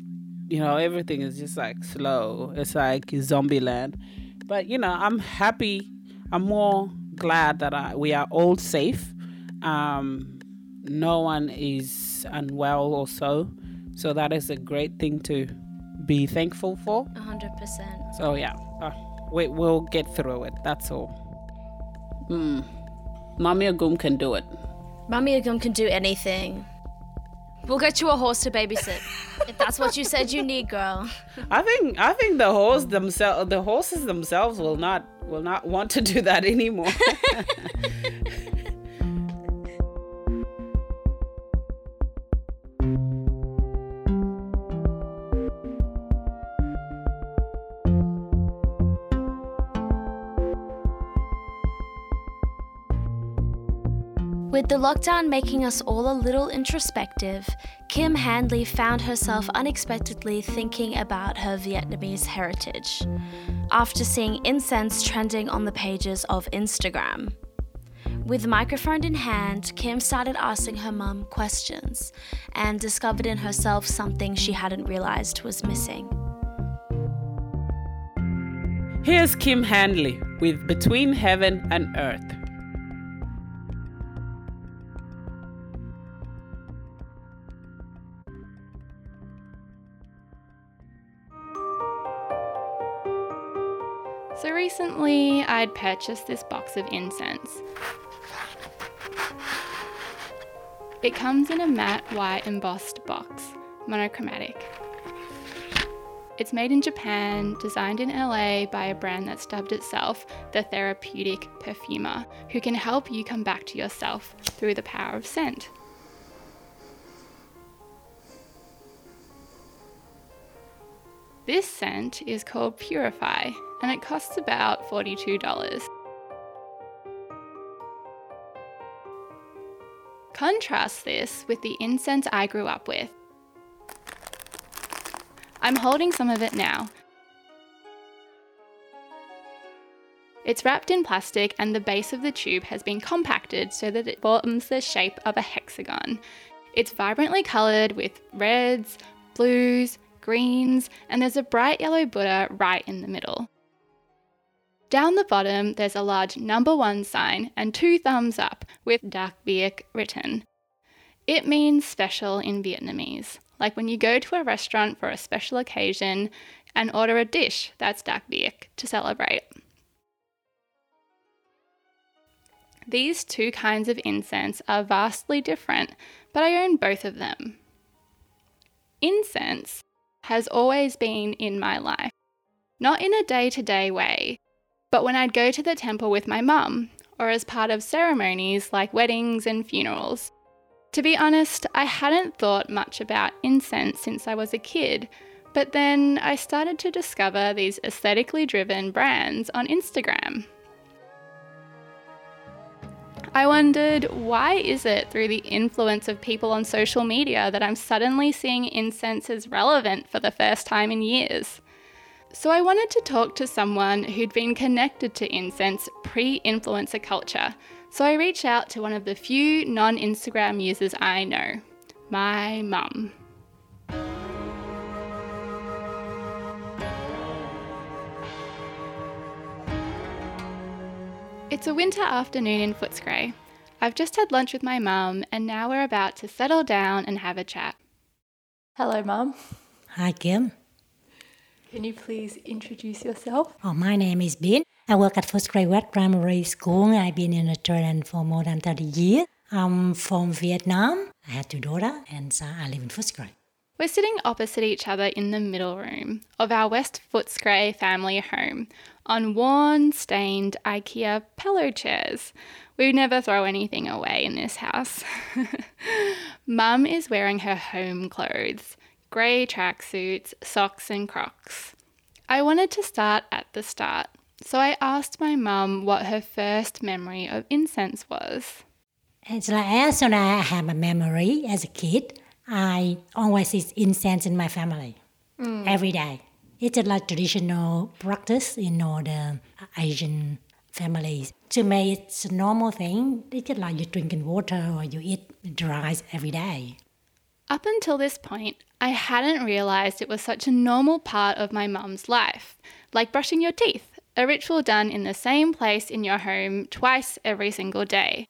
you 0.50 0.58
know 0.58 0.76
everything 0.76 1.23
is 1.23 1.38
just 1.38 1.56
like 1.56 1.82
slow. 1.82 2.53
It's 2.55 2.75
like 2.75 3.11
zombie 3.20 3.61
land. 3.61 3.96
But 4.44 4.67
you 4.67 4.76
know, 4.76 4.93
I'm 4.93 5.19
happy. 5.19 5.91
I'm 6.32 6.43
more 6.43 6.91
glad 7.14 7.58
that 7.61 7.73
I, 7.73 7.94
we 7.96 8.12
are 8.12 8.26
all 8.31 8.56
safe. 8.56 9.14
Um, 9.62 10.41
no 10.85 11.20
one 11.20 11.49
is 11.49 12.26
unwell 12.31 12.93
or 12.94 13.08
so. 13.08 13.50
So 14.00 14.14
that 14.14 14.32
is 14.32 14.49
a 14.49 14.56
great 14.56 14.99
thing 14.99 15.20
to 15.20 15.47
be 16.06 16.26
thankful 16.26 16.76
for. 16.76 17.05
100%. 17.05 18.14
So 18.14 18.35
yeah, 18.35 18.55
uh, 18.81 18.93
we 19.31 19.47
we'll 19.49 19.82
get 19.82 20.08
through 20.17 20.44
it. 20.44 20.55
That's 20.64 20.91
all. 20.91 21.08
Hmm. 22.29 22.60
Mommy 23.39 23.67
Agum 23.67 23.98
can 23.98 24.17
do 24.17 24.34
it. 24.34 24.44
Mummy 25.10 25.39
Agum 25.39 25.60
can 25.60 25.72
do 25.72 25.86
anything. 25.86 26.65
We'll 27.67 27.79
get 27.79 28.01
you 28.01 28.08
a 28.08 28.17
horse 28.17 28.41
to 28.41 28.51
babysit. 28.51 29.01
if 29.46 29.58
that's 29.58 29.79
what 29.79 29.94
you 29.98 30.05
said 30.05 30.32
you 30.32 30.43
need, 30.43 30.70
girl. 30.70 31.06
I 31.51 31.60
think 31.60 31.98
I 31.98 32.15
think 32.15 32.39
the 32.39 32.51
horse 32.51 32.86
themselves, 32.86 33.51
the 33.51 33.63
horses 33.63 34.06
themselves, 34.06 34.58
will 34.58 34.77
not 34.77 35.05
will 35.27 35.43
not 35.43 35.67
want 35.67 35.91
to 35.91 36.01
do 36.01 36.22
that 36.22 36.46
anymore. 36.46 36.93
With 54.60 54.69
the 54.69 54.74
lockdown 54.74 55.31
making 55.31 55.64
us 55.64 55.81
all 55.81 56.12
a 56.12 56.20
little 56.20 56.50
introspective, 56.50 57.48
Kim 57.88 58.14
Handley 58.14 58.67
found 58.67 59.00
herself 59.00 59.48
unexpectedly 59.55 60.43
thinking 60.43 60.98
about 60.98 61.38
her 61.38 61.56
Vietnamese 61.56 62.26
heritage 62.26 63.02
after 63.70 64.05
seeing 64.05 64.44
incense 64.44 65.02
trending 65.02 65.48
on 65.48 65.64
the 65.64 65.72
pages 65.72 66.24
of 66.24 66.46
Instagram. 66.52 67.32
With 68.26 68.46
microphone 68.46 69.02
in 69.02 69.14
hand, 69.14 69.72
Kim 69.76 69.98
started 69.98 70.36
asking 70.36 70.76
her 70.76 70.93
mum 70.93 71.24
questions 71.31 72.12
and 72.52 72.79
discovered 72.79 73.24
in 73.24 73.38
herself 73.38 73.86
something 73.86 74.34
she 74.34 74.52
hadn't 74.52 74.84
realized 74.84 75.43
was 75.43 75.64
missing. 75.64 76.06
Here's 79.05 79.34
Kim 79.34 79.62
Handley 79.62 80.20
with 80.40 80.67
Between 80.67 81.14
Heaven 81.14 81.67
and 81.70 81.96
Earth. 81.96 82.40
Recently, 95.01 95.43
I'd 95.45 95.75
purchased 95.75 96.27
this 96.27 96.43
box 96.43 96.77
of 96.77 96.87
incense. 96.93 97.63
It 101.03 101.15
comes 101.15 101.51
in 101.51 101.61
a 101.61 101.67
matte 101.67 102.05
white 102.13 102.47
embossed 102.47 103.05
box, 103.07 103.55
monochromatic. 103.87 104.63
It's 106.39 106.53
made 106.53 106.73
in 106.73 106.83
Japan, 106.83 107.57
designed 107.61 108.01
in 108.01 108.09
LA 108.11 108.67
by 108.67 108.87
a 108.87 108.95
brand 108.95 109.29
that's 109.29 109.47
dubbed 109.47 109.73
itself 109.73 110.27
the 110.53 110.63
Therapeutic 110.63 111.49
Perfumer, 111.61 112.27
who 112.51 112.61
can 112.61 112.75
help 112.75 113.11
you 113.11 113.25
come 113.25 113.43
back 113.43 113.65
to 113.67 113.79
yourself 113.79 114.35
through 114.43 114.75
the 114.75 114.83
power 114.83 115.17
of 115.17 115.27
scent. 115.27 115.71
This 121.47 121.67
scent 121.67 122.23
is 122.27 122.44
called 122.44 122.77
Purify 122.77 123.51
and 123.82 123.91
it 123.91 124.03
costs 124.03 124.37
about 124.37 124.89
$42. 124.89 125.82
Contrast 130.35 131.05
this 131.05 131.44
with 131.49 131.61
the 131.63 131.77
incense 131.81 132.27
I 132.32 132.47
grew 132.47 132.67
up 132.67 132.89
with. 132.89 133.11
I'm 135.63 135.77
holding 135.77 136.13
some 136.13 136.31
of 136.31 136.43
it 136.43 136.55
now. 136.55 136.89
It's 140.44 140.65
wrapped 140.65 140.91
in 140.91 141.05
plastic 141.05 141.55
and 141.59 141.75
the 141.75 141.81
base 141.81 142.13
of 142.13 142.23
the 142.23 142.32
tube 142.32 142.65
has 142.65 142.82
been 142.82 143.01
compacted 143.01 143.73
so 143.73 143.91
that 143.91 144.09
it 144.09 144.20
forms 144.20 144.69
the 144.69 144.81
shape 144.81 145.19
of 145.25 145.37
a 145.37 145.43
hexagon. 145.43 146.19
It's 146.75 146.93
vibrantly 146.93 147.43
coloured 147.43 147.93
with 147.93 148.20
reds, 148.32 148.97
blues, 149.35 149.99
greens, 150.20 150.91
and 151.08 151.20
there's 151.20 151.36
a 151.36 151.43
bright 151.43 151.81
yellow 151.81 152.06
Buddha 152.06 152.48
right 152.50 152.84
in 152.86 153.03
the 153.03 153.08
middle. 153.08 153.48
Down 154.91 155.15
the 155.15 155.24
bottom, 155.24 155.74
there's 155.74 155.94
a 155.94 156.03
large 156.03 156.36
number 156.36 156.74
one 156.74 157.05
sign 157.05 157.53
and 157.56 157.72
two 157.72 157.98
thumbs 157.98 158.39
up 158.39 158.65
with 158.84 159.08
Đặc 159.08 159.34
Biệt 159.44 159.82
written. 159.93 160.44
It 161.27 161.46
means 161.46 161.84
special 161.84 162.41
in 162.41 162.62
Vietnamese, 162.62 163.39
like 163.60 163.77
when 163.77 163.86
you 163.86 163.96
go 163.96 164.19
to 164.19 164.34
a 164.34 164.43
restaurant 164.43 164.98
for 164.98 165.08
a 165.08 165.17
special 165.17 165.58
occasion 165.58 166.31
and 166.74 166.91
order 166.93 167.19
a 167.19 167.24
dish 167.24 167.72
that's 167.79 168.03
Đặc 168.03 168.22
Biệt 168.29 168.67
to 168.77 168.86
celebrate. 168.86 169.43
These 172.89 173.22
two 173.22 173.53
kinds 173.53 173.89
of 173.89 174.00
incense 174.05 174.60
are 174.67 174.82
vastly 174.82 175.41
different, 175.41 175.94
but 176.32 176.43
I 176.43 176.65
own 176.65 176.77
both 176.77 177.05
of 177.05 177.19
them. 177.19 177.58
Incense 179.00 179.84
has 180.24 180.46
always 180.48 180.96
been 180.96 181.32
in 181.34 181.58
my 181.58 181.79
life, 181.79 182.12
not 182.79 183.00
in 183.00 183.12
a 183.15 183.24
day 183.24 183.50
to 183.50 183.62
day 183.62 183.91
way, 183.91 184.39
but 184.91 185.05
when 185.05 185.17
I'd 185.17 185.32
go 185.32 185.50
to 185.50 185.62
the 185.62 185.74
temple 185.74 186.10
with 186.10 186.27
my 186.29 186.41
mum, 186.41 186.91
or 187.19 187.29
as 187.29 187.44
part 187.44 187.70
of 187.70 187.82
ceremonies 187.82 188.72
like 188.72 188.94
weddings 188.94 189.46
and 189.46 189.67
funerals. 189.67 190.32
To 190.93 191.03
be 191.03 191.17
honest, 191.17 191.67
I 191.74 191.84
hadn't 191.84 192.39
thought 192.39 192.70
much 192.70 193.00
about 193.00 193.32
incense 193.43 194.00
since 194.00 194.27
I 194.27 194.34
was 194.34 194.53
a 194.53 194.58
kid, 194.58 195.08
but 195.53 195.72
then 195.72 196.19
I 196.22 196.34
started 196.36 196.79
to 196.81 196.91
discover 196.91 197.53
these 197.53 197.79
aesthetically 197.84 198.46
driven 198.46 198.91
brands 198.91 199.50
on 199.55 199.69
Instagram. 199.69 200.46
I 203.32 203.46
wondered 203.46 204.10
why 204.10 204.55
is 204.55 204.84
it 204.84 205.08
through 205.10 205.29
the 205.29 205.37
influence 205.37 206.08
of 206.08 206.20
people 206.20 206.51
on 206.51 206.65
social 206.65 207.05
media 207.05 207.49
that 207.53 207.63
I'm 207.63 207.77
suddenly 207.77 208.32
seeing 208.32 208.65
incense 208.65 209.31
as 209.31 209.46
relevant 209.46 210.08
for 210.10 210.19
the 210.19 210.32
first 210.32 210.67
time 210.67 210.91
in 210.91 211.01
years? 211.01 211.60
So 212.32 212.51
I 212.51 212.60
wanted 212.60 212.91
to 212.91 213.01
talk 213.03 213.37
to 213.37 213.46
someone 213.46 214.03
who'd 214.03 214.32
been 214.32 214.56
connected 214.56 215.15
to 215.15 215.32
incense 215.32 215.89
pre 216.03 216.41
influencer 216.41 217.01
culture. 217.01 217.55
So 217.91 218.05
I 218.05 218.15
reached 218.15 218.44
out 218.44 218.69
to 218.70 218.82
one 218.82 218.93
of 218.93 219.05
the 219.05 219.15
few 219.15 219.65
non 219.65 219.96
Instagram 219.96 220.60
users 220.60 220.94
I 221.01 221.22
know, 221.22 221.60
my 222.10 222.63
mum. 222.63 223.13
It's 231.60 231.67
a 231.67 231.74
winter 231.74 232.00
afternoon 232.00 232.62
in 232.62 232.72
Footscray. 232.72 233.34
I've 233.82 233.94
just 233.94 234.17
had 234.17 234.32
lunch 234.32 234.55
with 234.55 234.62
my 234.62 234.79
mum, 234.79 235.24
and 235.31 235.46
now 235.46 235.69
we're 235.69 235.84
about 235.84 236.17
to 236.17 236.26
settle 236.26 236.64
down 236.64 237.05
and 237.05 237.19
have 237.19 237.36
a 237.36 237.44
chat. 237.44 237.76
Hello, 238.79 239.02
mum. 239.02 239.34
Hi, 239.88 240.12
Kim. 240.12 240.52
Can 241.70 241.84
you 241.84 241.93
please 241.93 242.38
introduce 242.46 243.05
yourself? 243.05 243.52
Oh, 243.62 243.74
my 243.74 243.94
name 243.94 244.22
is 244.22 244.36
Bin. 244.36 244.62
I 244.88 244.94
work 244.94 245.19
at 245.19 245.26
Footscray 245.26 245.69
West 245.69 245.93
Primary 245.93 246.44
School. 246.44 246.96
I've 246.96 247.14
been 247.14 247.34
in 247.34 247.50
Australia 247.50 248.05
for 248.06 248.24
more 248.24 248.43
than 248.43 248.60
30 248.60 248.82
years. 248.82 249.26
I'm 249.52 249.93
from 249.93 250.32
Vietnam. 250.32 251.10
I 251.29 251.32
have 251.32 251.48
two 251.48 251.60
daughters, 251.60 252.00
and 252.10 252.32
so 252.32 252.46
I 252.46 252.70
live 252.70 252.81
in 252.81 252.88
Footscray. 252.88 253.29
We're 253.79 253.88
sitting 253.88 254.17
opposite 254.24 254.64
each 254.64 254.88
other 254.88 255.06
in 255.06 255.31
the 255.31 255.40
middle 255.40 255.76
room 255.76 256.22
of 256.38 256.52
our 256.52 256.69
West 256.69 257.02
Footscray 257.12 257.76
family 257.76 258.20
home 258.20 258.69
on 259.07 259.35
worn, 259.35 259.93
stained 259.93 260.57
IKEA 260.65 261.23
pillow 261.37 261.71
chairs. 261.71 262.33
We 262.77 262.93
never 262.93 263.21
throw 263.21 263.45
anything 263.45 263.89
away 263.89 264.25
in 264.25 264.35
this 264.35 264.57
house. 264.57 265.05
Mum 266.47 266.87
is 266.87 267.11
wearing 267.11 267.41
her 267.41 267.57
home 267.57 268.09
clothes 268.09 268.77
grey 269.11 269.45
tracksuits, 269.45 270.33
socks, 270.43 270.89
and 270.89 271.09
crocs. 271.09 271.75
I 272.29 272.43
wanted 272.43 272.71
to 272.73 272.83
start 272.83 273.25
at 273.33 273.47
the 273.53 273.63
start, 273.63 274.07
so 274.41 274.59
I 274.59 274.77
asked 274.81 275.21
my 275.21 275.35
mum 275.35 275.85
what 275.85 276.07
her 276.07 276.21
first 276.21 276.83
memory 276.83 277.29
of 277.29 277.45
incense 277.51 278.09
was. 278.09 278.63
It's 279.29 279.49
like 279.49 279.67
as 279.67 279.99
soon 279.99 280.15
as 280.15 280.21
I 280.21 280.43
have 280.43 280.69
a 280.69 280.75
memory 280.75 281.45
as 281.49 281.65
a 281.65 281.67
kid, 281.67 282.21
I 282.49 282.99
always 283.15 283.55
eat 283.55 283.73
incense 283.77 284.27
in 284.27 284.37
my 284.37 284.49
family 284.49 284.97
hmm. 285.39 285.65
every 285.67 285.93
day. 285.93 286.23
It's 286.60 286.76
a 286.76 286.82
like 286.82 287.08
traditional 287.08 287.90
practice 287.98 288.58
in 288.58 288.82
all 288.82 289.02
the 289.02 289.40
Asian 289.79 290.38
families. 290.70 291.32
To 291.48 291.62
me, 291.62 291.93
it's 291.93 292.26
a 292.26 292.34
normal 292.34 292.70
thing. 292.70 293.24
It's 293.32 293.48
just 293.48 293.58
like 293.58 293.79
you're 293.79 293.86
drinking 293.86 294.26
water 294.26 294.74
or 294.76 294.84
you 294.84 295.00
eat 295.02 295.32
rice 295.62 296.02
every 296.12 296.31
day. 296.31 296.76
Up 297.48 297.64
until 297.64 297.96
this 297.96 298.19
point, 298.19 298.58
I 298.79 298.90
hadn't 298.90 299.46
realised 299.46 300.02
it 300.02 300.08
was 300.08 300.20
such 300.20 300.46
a 300.46 300.50
normal 300.50 300.98
part 300.98 301.38
of 301.38 301.50
my 301.50 301.67
mum's 301.67 302.10
life, 302.10 302.58
like 302.93 303.10
brushing 303.10 303.40
your 303.40 303.52
teeth, 303.52 303.98
a 304.14 304.26
ritual 304.26 304.60
done 304.60 304.90
in 304.90 305.05
the 305.05 305.14
same 305.14 305.55
place 305.55 305.88
in 305.88 306.05
your 306.05 306.19
home 306.19 306.67
twice 306.67 307.19
every 307.24 307.50
single 307.50 307.86
day. 307.86 308.26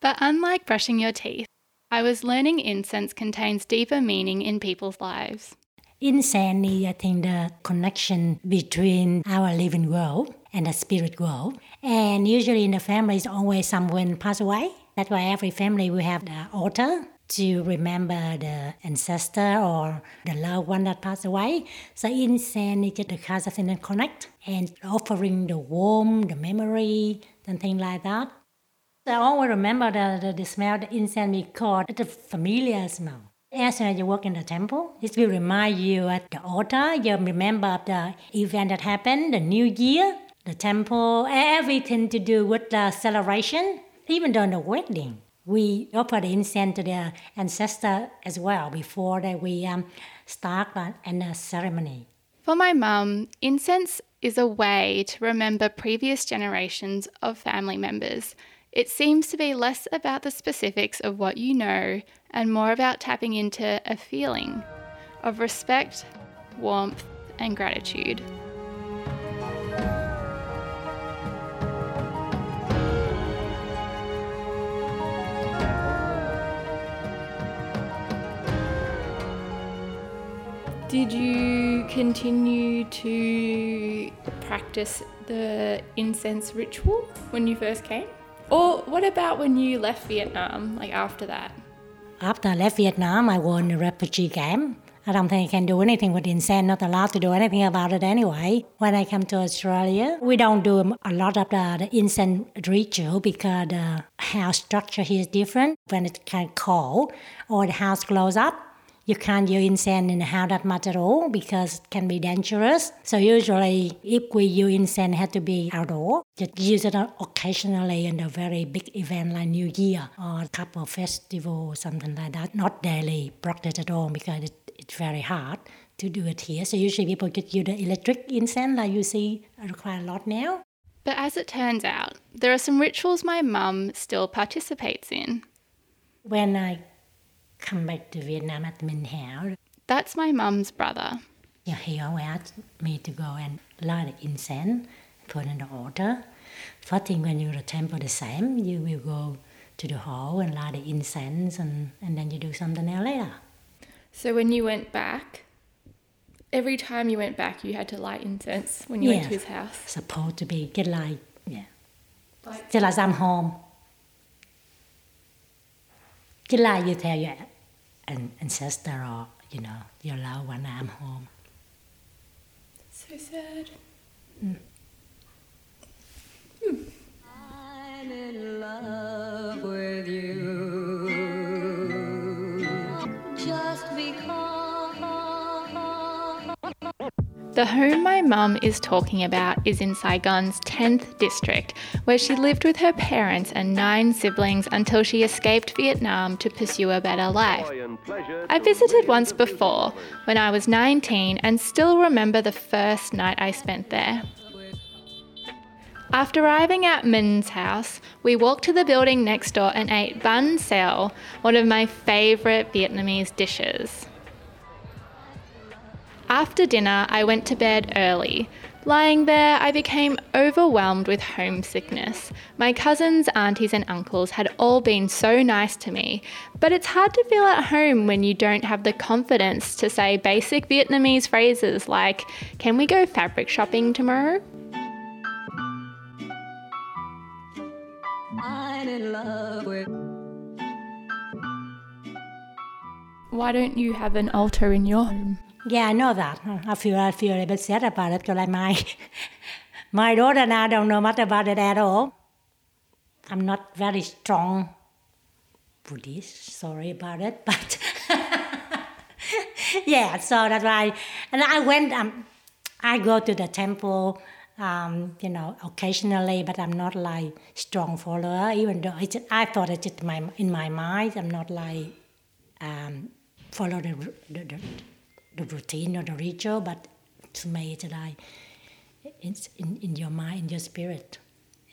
But 0.00 0.18
unlike 0.20 0.66
brushing 0.66 1.00
your 1.00 1.12
teeth, 1.12 1.48
I 1.90 2.02
was 2.02 2.22
learning 2.22 2.60
incense 2.60 3.12
contains 3.12 3.64
deeper 3.64 4.00
meaning 4.00 4.40
in 4.40 4.60
people's 4.60 5.00
lives. 5.00 5.56
Incense 6.02 6.86
I 6.86 6.92
think, 6.92 7.24
the 7.24 7.50
connection 7.62 8.40
between 8.48 9.22
our 9.26 9.54
living 9.54 9.90
world 9.90 10.34
and 10.50 10.66
the 10.66 10.72
spirit 10.72 11.20
world. 11.20 11.58
And 11.82 12.26
usually 12.26 12.64
in 12.64 12.70
the 12.70 12.80
family, 12.80 13.16
it's 13.16 13.26
always 13.26 13.66
someone 13.68 14.16
pass 14.16 14.40
away. 14.40 14.70
That's 14.96 15.10
why 15.10 15.24
every 15.24 15.50
family 15.50 15.90
will 15.90 15.98
have 15.98 16.24
the 16.24 16.46
altar 16.54 17.04
to 17.28 17.62
remember 17.64 18.38
the 18.38 18.74
ancestor 18.82 19.58
or 19.58 20.02
the 20.24 20.34
loved 20.34 20.68
one 20.68 20.84
that 20.84 21.02
passed 21.02 21.26
away. 21.26 21.66
So 21.94 22.08
just 22.08 22.54
the 22.54 23.50
thing 23.50 23.66
that 23.66 23.82
connect 23.82 24.28
and 24.46 24.72
offering 24.82 25.48
the 25.48 25.58
warmth, 25.58 26.28
the 26.28 26.36
memory, 26.36 27.20
and 27.46 27.60
things 27.60 27.80
like 27.80 28.04
that. 28.04 28.32
I 29.06 29.14
always 29.14 29.50
remember 29.50 29.90
the, 29.90 30.18
the, 30.20 30.32
the 30.32 30.44
smell 30.44 30.78
the 30.78 30.92
incense 30.94 31.36
because 31.36 31.84
it's 31.88 32.00
a 32.00 32.04
familiar 32.04 32.88
smell. 32.88 33.29
As 33.52 33.78
soon 33.78 33.88
as 33.88 33.98
you 33.98 34.06
walk 34.06 34.24
in 34.26 34.34
the 34.34 34.44
temple, 34.44 34.92
it 35.02 35.16
will 35.16 35.28
remind 35.28 35.76
you 35.76 36.06
at 36.06 36.30
the 36.30 36.40
altar, 36.40 36.94
you 36.94 37.16
remember 37.16 37.80
the 37.84 38.14
event 38.32 38.68
that 38.70 38.82
happened, 38.82 39.34
the 39.34 39.40
new 39.40 39.64
year, 39.64 40.16
the 40.44 40.54
temple, 40.54 41.26
everything 41.28 42.08
to 42.10 42.20
do 42.20 42.46
with 42.46 42.70
the 42.70 42.92
celebration, 42.92 43.80
even 44.06 44.30
during 44.30 44.50
the 44.50 44.60
wedding. 44.60 45.22
We 45.44 45.88
offer 45.92 46.20
the 46.20 46.32
incense 46.32 46.76
to 46.76 46.84
the 46.84 47.12
ancestor 47.36 48.10
as 48.24 48.38
well 48.38 48.70
before 48.70 49.20
that 49.20 49.42
we 49.42 49.66
um, 49.66 49.86
start 50.26 50.68
uh, 50.76 50.92
the 51.04 51.32
ceremony. 51.32 52.06
For 52.42 52.54
my 52.54 52.72
mum, 52.72 53.30
incense 53.42 54.00
is 54.22 54.38
a 54.38 54.46
way 54.46 55.04
to 55.08 55.24
remember 55.24 55.68
previous 55.68 56.24
generations 56.24 57.08
of 57.20 57.36
family 57.36 57.76
members. 57.76 58.36
It 58.70 58.88
seems 58.88 59.26
to 59.28 59.36
be 59.36 59.54
less 59.54 59.88
about 59.90 60.22
the 60.22 60.30
specifics 60.30 61.00
of 61.00 61.18
what 61.18 61.36
you 61.36 61.54
know 61.54 62.02
and 62.32 62.52
more 62.52 62.72
about 62.72 63.00
tapping 63.00 63.34
into 63.34 63.80
a 63.86 63.96
feeling 63.96 64.62
of 65.22 65.38
respect, 65.38 66.06
warmth, 66.58 67.04
and 67.38 67.56
gratitude. 67.56 68.22
Did 80.88 81.12
you 81.12 81.86
continue 81.88 82.82
to 82.82 84.10
practice 84.40 85.04
the 85.26 85.80
incense 85.96 86.52
ritual 86.52 87.02
when 87.30 87.46
you 87.46 87.54
first 87.54 87.84
came? 87.84 88.08
Or 88.50 88.78
what 88.78 89.04
about 89.04 89.38
when 89.38 89.56
you 89.56 89.78
left 89.78 90.08
Vietnam, 90.08 90.76
like 90.76 90.92
after 90.92 91.26
that? 91.26 91.52
After 92.22 92.50
I 92.50 92.54
left 92.54 92.76
Vietnam, 92.76 93.30
I 93.30 93.38
in 93.38 93.70
a 93.70 93.78
refugee 93.78 94.28
camp. 94.28 94.78
I 95.06 95.12
don't 95.12 95.30
think 95.30 95.48
I 95.48 95.50
can 95.50 95.64
do 95.64 95.80
anything 95.80 96.12
with 96.12 96.26
incense, 96.26 96.66
not 96.66 96.82
allowed 96.82 97.14
to 97.14 97.18
do 97.18 97.32
anything 97.32 97.64
about 97.64 97.94
it 97.94 98.02
anyway. 98.02 98.66
When 98.76 98.94
I 98.94 99.06
come 99.06 99.22
to 99.22 99.36
Australia, 99.36 100.18
we 100.20 100.36
don't 100.36 100.62
do 100.62 100.94
a 101.02 101.12
lot 101.14 101.38
of 101.38 101.48
the, 101.48 101.76
the 101.78 101.96
incense 101.96 102.46
ritual 102.68 103.20
because 103.20 103.68
the 103.68 104.04
house 104.18 104.58
structure 104.58 105.00
here 105.00 105.22
is 105.22 105.28
different. 105.28 105.78
When 105.88 106.04
it 106.04 106.26
can 106.26 106.50
cold 106.54 107.14
or 107.48 107.64
the 107.64 107.72
house 107.72 108.04
close 108.04 108.36
up, 108.36 108.54
you 109.06 109.16
can't 109.16 109.48
use 109.48 109.64
incense 109.64 110.12
in 110.12 110.18
the 110.18 110.24
house 110.24 110.50
that 110.50 110.64
much 110.64 110.86
at 110.86 110.96
all 110.96 111.28
because 111.28 111.78
it 111.78 111.90
can 111.90 112.06
be 112.06 112.18
dangerous. 112.18 112.92
So 113.02 113.16
usually, 113.16 113.98
if 114.02 114.24
we 114.34 114.44
use 114.44 114.72
incense, 114.74 115.14
it 115.14 115.16
has 115.16 115.28
to 115.30 115.40
be 115.40 115.70
outdoor. 115.72 116.22
Just 116.36 116.58
use 116.58 116.84
it 116.84 116.94
occasionally 116.94 118.06
in 118.06 118.20
a 118.20 118.28
very 118.28 118.64
big 118.64 118.94
event 118.96 119.34
like 119.34 119.48
New 119.48 119.70
Year 119.74 120.10
or 120.18 120.42
a 120.42 120.48
couple 120.48 120.82
of 120.82 120.90
festival 120.90 121.68
or 121.68 121.76
something 121.76 122.14
like 122.14 122.32
that. 122.32 122.54
Not 122.54 122.82
daily 122.82 123.32
practice 123.42 123.78
at 123.78 123.90
all 123.90 124.10
because 124.10 124.44
it, 124.44 124.72
it's 124.78 124.94
very 124.94 125.20
hard 125.22 125.58
to 125.98 126.08
do 126.08 126.26
it 126.26 126.42
here. 126.42 126.64
So 126.64 126.76
usually 126.76 127.06
people 127.06 127.28
just 127.28 127.54
use 127.54 127.64
the 127.64 127.80
electric 127.82 128.30
incense 128.30 128.76
like 128.76 128.92
you 128.92 129.02
see 129.02 129.46
quite 129.76 129.98
a 129.98 130.02
lot 130.02 130.26
now. 130.26 130.62
But 131.04 131.16
as 131.16 131.36
it 131.36 131.48
turns 131.48 131.84
out, 131.84 132.14
there 132.34 132.52
are 132.52 132.58
some 132.58 132.80
rituals 132.80 133.24
my 133.24 133.42
mum 133.42 133.92
still 133.94 134.28
participates 134.28 135.10
in. 135.10 135.42
When 136.22 136.56
I 136.56 136.80
come 137.60 137.86
back 137.86 138.10
to 138.12 138.20
Vietnam 138.22 138.64
at 138.64 138.78
Minh 138.78 139.06
Hao, 139.06 139.56
That's 139.86 140.16
my 140.16 140.32
mum's 140.32 140.70
brother. 140.70 141.20
yeah, 141.64 141.74
he 141.76 142.00
always 142.00 142.24
asked 142.24 142.54
me 142.80 142.98
to 142.98 143.10
go 143.10 143.36
and 143.38 143.58
light 143.80 144.14
the 144.18 144.24
incense, 144.26 144.86
put 145.28 145.46
in 145.46 145.58
the 145.58 145.66
altar. 145.72 146.24
First 146.80 147.06
thing 147.06 147.22
when 147.22 147.40
at 147.48 147.56
the 147.56 147.62
temple, 147.62 147.98
the 147.98 148.08
same, 148.08 148.58
you 148.58 148.78
will 148.80 148.98
go 148.98 149.36
to 149.76 149.88
the 149.88 149.98
hall 149.98 150.40
and 150.40 150.54
light 150.54 150.72
the 150.74 150.90
incense, 150.90 151.58
and, 151.58 151.90
and 152.02 152.16
then 152.18 152.30
you 152.30 152.38
do 152.38 152.52
something 152.52 152.88
else 152.88 153.04
later. 153.04 153.32
So 154.12 154.34
when 154.34 154.50
you 154.52 154.64
went 154.64 154.90
back, 154.92 155.44
every 156.52 156.76
time 156.76 157.08
you 157.08 157.18
went 157.18 157.36
back, 157.36 157.62
you 157.64 157.74
had 157.74 157.88
to 157.88 157.96
light 157.96 158.22
incense 158.22 158.84
when 158.88 159.02
you 159.02 159.10
went 159.10 159.24
to 159.24 159.28
his 159.30 159.44
house. 159.44 159.76
Supposed 159.86 160.36
to 160.38 160.44
be 160.46 160.66
get 160.72 160.86
like, 160.86 161.18
yeah. 161.46 161.64
Just 162.70 162.82
like 162.82 162.98
I'm 162.98 163.12
home. 163.12 163.54
Just 166.48 166.62
like 166.62 166.86
you 166.86 166.94
tell 166.96 167.16
your 167.16 167.36
an- 168.10 168.32
ancestor 168.40 169.02
or, 169.12 169.26
you 169.50 169.60
know, 169.60 169.80
your 170.02 170.16
loved 170.16 170.48
one, 170.48 170.66
I'm 170.66 170.88
home. 170.88 171.28
So 172.90 173.16
sad. 173.16 173.70
Mm. 174.44 174.56
Hmm. 176.64 176.82
The 187.54 187.66
home 187.66 188.04
my 188.04 188.22
mum 188.22 188.58
is 188.62 188.78
talking 188.78 189.24
about 189.24 189.58
is 189.66 189.80
in 189.80 189.96
Saigon's 189.96 190.60
10th 190.60 191.18
district, 191.18 191.74
where 192.04 192.16
she 192.16 192.36
lived 192.36 192.64
with 192.64 192.76
her 192.76 192.92
parents 192.92 193.50
and 193.50 193.74
nine 193.74 194.12
siblings 194.12 194.68
until 194.70 195.02
she 195.02 195.24
escaped 195.24 195.76
Vietnam 195.76 196.36
to 196.36 196.48
pursue 196.48 196.92
a 196.92 197.00
better 197.00 197.28
life. 197.28 197.68
I 198.48 198.60
visited 198.60 199.08
once 199.08 199.32
before, 199.32 199.92
when 200.24 200.38
I 200.38 200.52
was 200.52 200.68
19, 200.68 201.38
and 201.38 201.60
still 201.60 201.98
remember 201.98 202.40
the 202.40 202.52
first 202.52 203.12
night 203.12 203.38
I 203.40 203.50
spent 203.50 203.90
there. 203.90 204.22
After 206.12 206.44
arriving 206.44 206.86
at 206.86 207.04
Min's 207.04 207.48
house, 207.48 208.00
we 208.22 208.36
walked 208.36 208.64
to 208.64 208.72
the 208.72 208.84
building 208.84 209.24
next 209.24 209.52
door 209.52 209.72
and 209.74 209.90
ate 209.90 210.22
bun 210.22 210.58
sao, 210.58 211.10
one 211.42 211.56
of 211.56 211.66
my 211.66 211.86
favourite 211.86 212.72
Vietnamese 212.72 213.34
dishes. 213.34 214.06
After 216.30 216.64
dinner, 216.64 217.06
I 217.08 217.24
went 217.24 217.44
to 217.46 217.56
bed 217.56 217.92
early. 217.96 218.48
Lying 218.84 219.24
there, 219.24 219.58
I 219.60 219.72
became 219.72 220.16
overwhelmed 220.32 221.08
with 221.08 221.20
homesickness. 221.20 222.32
My 222.56 222.72
cousins, 222.72 223.28
aunties, 223.34 223.74
and 223.74 223.84
uncles 223.88 224.30
had 224.30 224.48
all 224.56 224.80
been 224.80 225.08
so 225.08 225.42
nice 225.42 225.74
to 225.78 225.90
me, 225.90 226.22
but 226.60 226.70
it's 226.70 226.86
hard 226.86 227.12
to 227.14 227.24
feel 227.24 227.42
at 227.42 227.64
home 227.64 228.06
when 228.06 228.22
you 228.22 228.32
don't 228.32 228.64
have 228.64 228.84
the 228.84 228.92
confidence 228.92 229.74
to 229.76 229.90
say 229.90 230.18
basic 230.18 230.68
Vietnamese 230.68 231.26
phrases 231.26 231.88
like, 231.88 232.22
Can 232.58 232.76
we 232.76 232.86
go 232.86 233.06
fabric 233.06 233.48
shopping 233.48 233.92
tomorrow? 233.92 234.40
Why 243.30 243.50
don't 243.50 243.76
you 243.76 243.94
have 243.94 244.14
an 244.14 244.30
altar 244.30 244.72
in 244.72 244.86
your 244.86 245.04
home? 245.04 245.38
Yeah, 245.66 245.88
I 245.88 245.92
know 245.92 246.14
that. 246.14 246.40
I 246.66 246.74
feel 246.74 246.98
I 246.98 247.10
feel 247.10 247.34
a 247.34 247.44
bit 247.46 247.60
sad 247.60 247.82
about 247.82 248.12
it 248.12 248.20
because 248.22 248.36
like 248.36 248.48
my 248.48 248.78
my 249.92 250.14
daughter 250.14 250.40
and 250.40 250.52
I 250.52 250.68
don't 250.68 250.88
know 250.88 251.00
much 251.00 251.18
about 251.18 251.48
it 251.48 251.58
at 251.58 251.76
all. 251.76 252.16
I'm 253.30 253.42
not 253.42 253.76
very 253.76 254.00
strong 254.02 254.70
Buddhist. 255.84 256.52
Sorry 256.52 256.90
about 256.90 257.20
it, 257.20 257.42
but 257.44 257.78
yeah. 259.86 260.18
So 260.18 260.48
that's 260.48 260.64
why. 260.64 260.92
And 261.32 261.42
I 261.42 261.60
went. 261.60 261.92
Um, 261.92 262.24
I 262.80 262.98
go 262.98 263.20
to 263.20 263.34
the 263.34 263.48
temple. 263.48 264.20
Um, 264.58 265.16
you 265.20 265.30
know, 265.30 265.56
occasionally, 265.64 266.42
but 266.42 266.58
I'm 266.58 266.72
not 266.72 266.94
like 266.94 267.34
strong 267.54 267.96
follower. 267.96 268.52
Even 268.52 268.82
though 268.82 268.94
it's, 269.00 269.16
I 269.30 269.46
thought 269.46 269.70
it's 269.70 269.86
just 269.86 270.02
my 270.02 270.22
in 270.36 270.50
my 270.52 270.68
mind. 270.68 271.16
I'm 271.16 271.30
not 271.30 271.48
like 271.50 271.86
um, 272.60 273.08
follow 273.50 273.80
the, 273.80 273.94
the, 274.28 274.44
the 274.44 274.44
the 274.44 274.58
routine 275.44 275.96
or 275.96 276.02
the 276.02 276.12
ritual, 276.12 276.60
but 276.60 276.88
to 277.32 277.48
me 277.48 277.72
it's 277.72 277.84
like 277.84 278.20
it's 279.20 279.48
in, 279.56 279.78
in 279.82 279.96
your 279.96 280.10
mind, 280.10 280.40
in 280.40 280.48
your 280.48 280.58
spirit. 280.58 281.18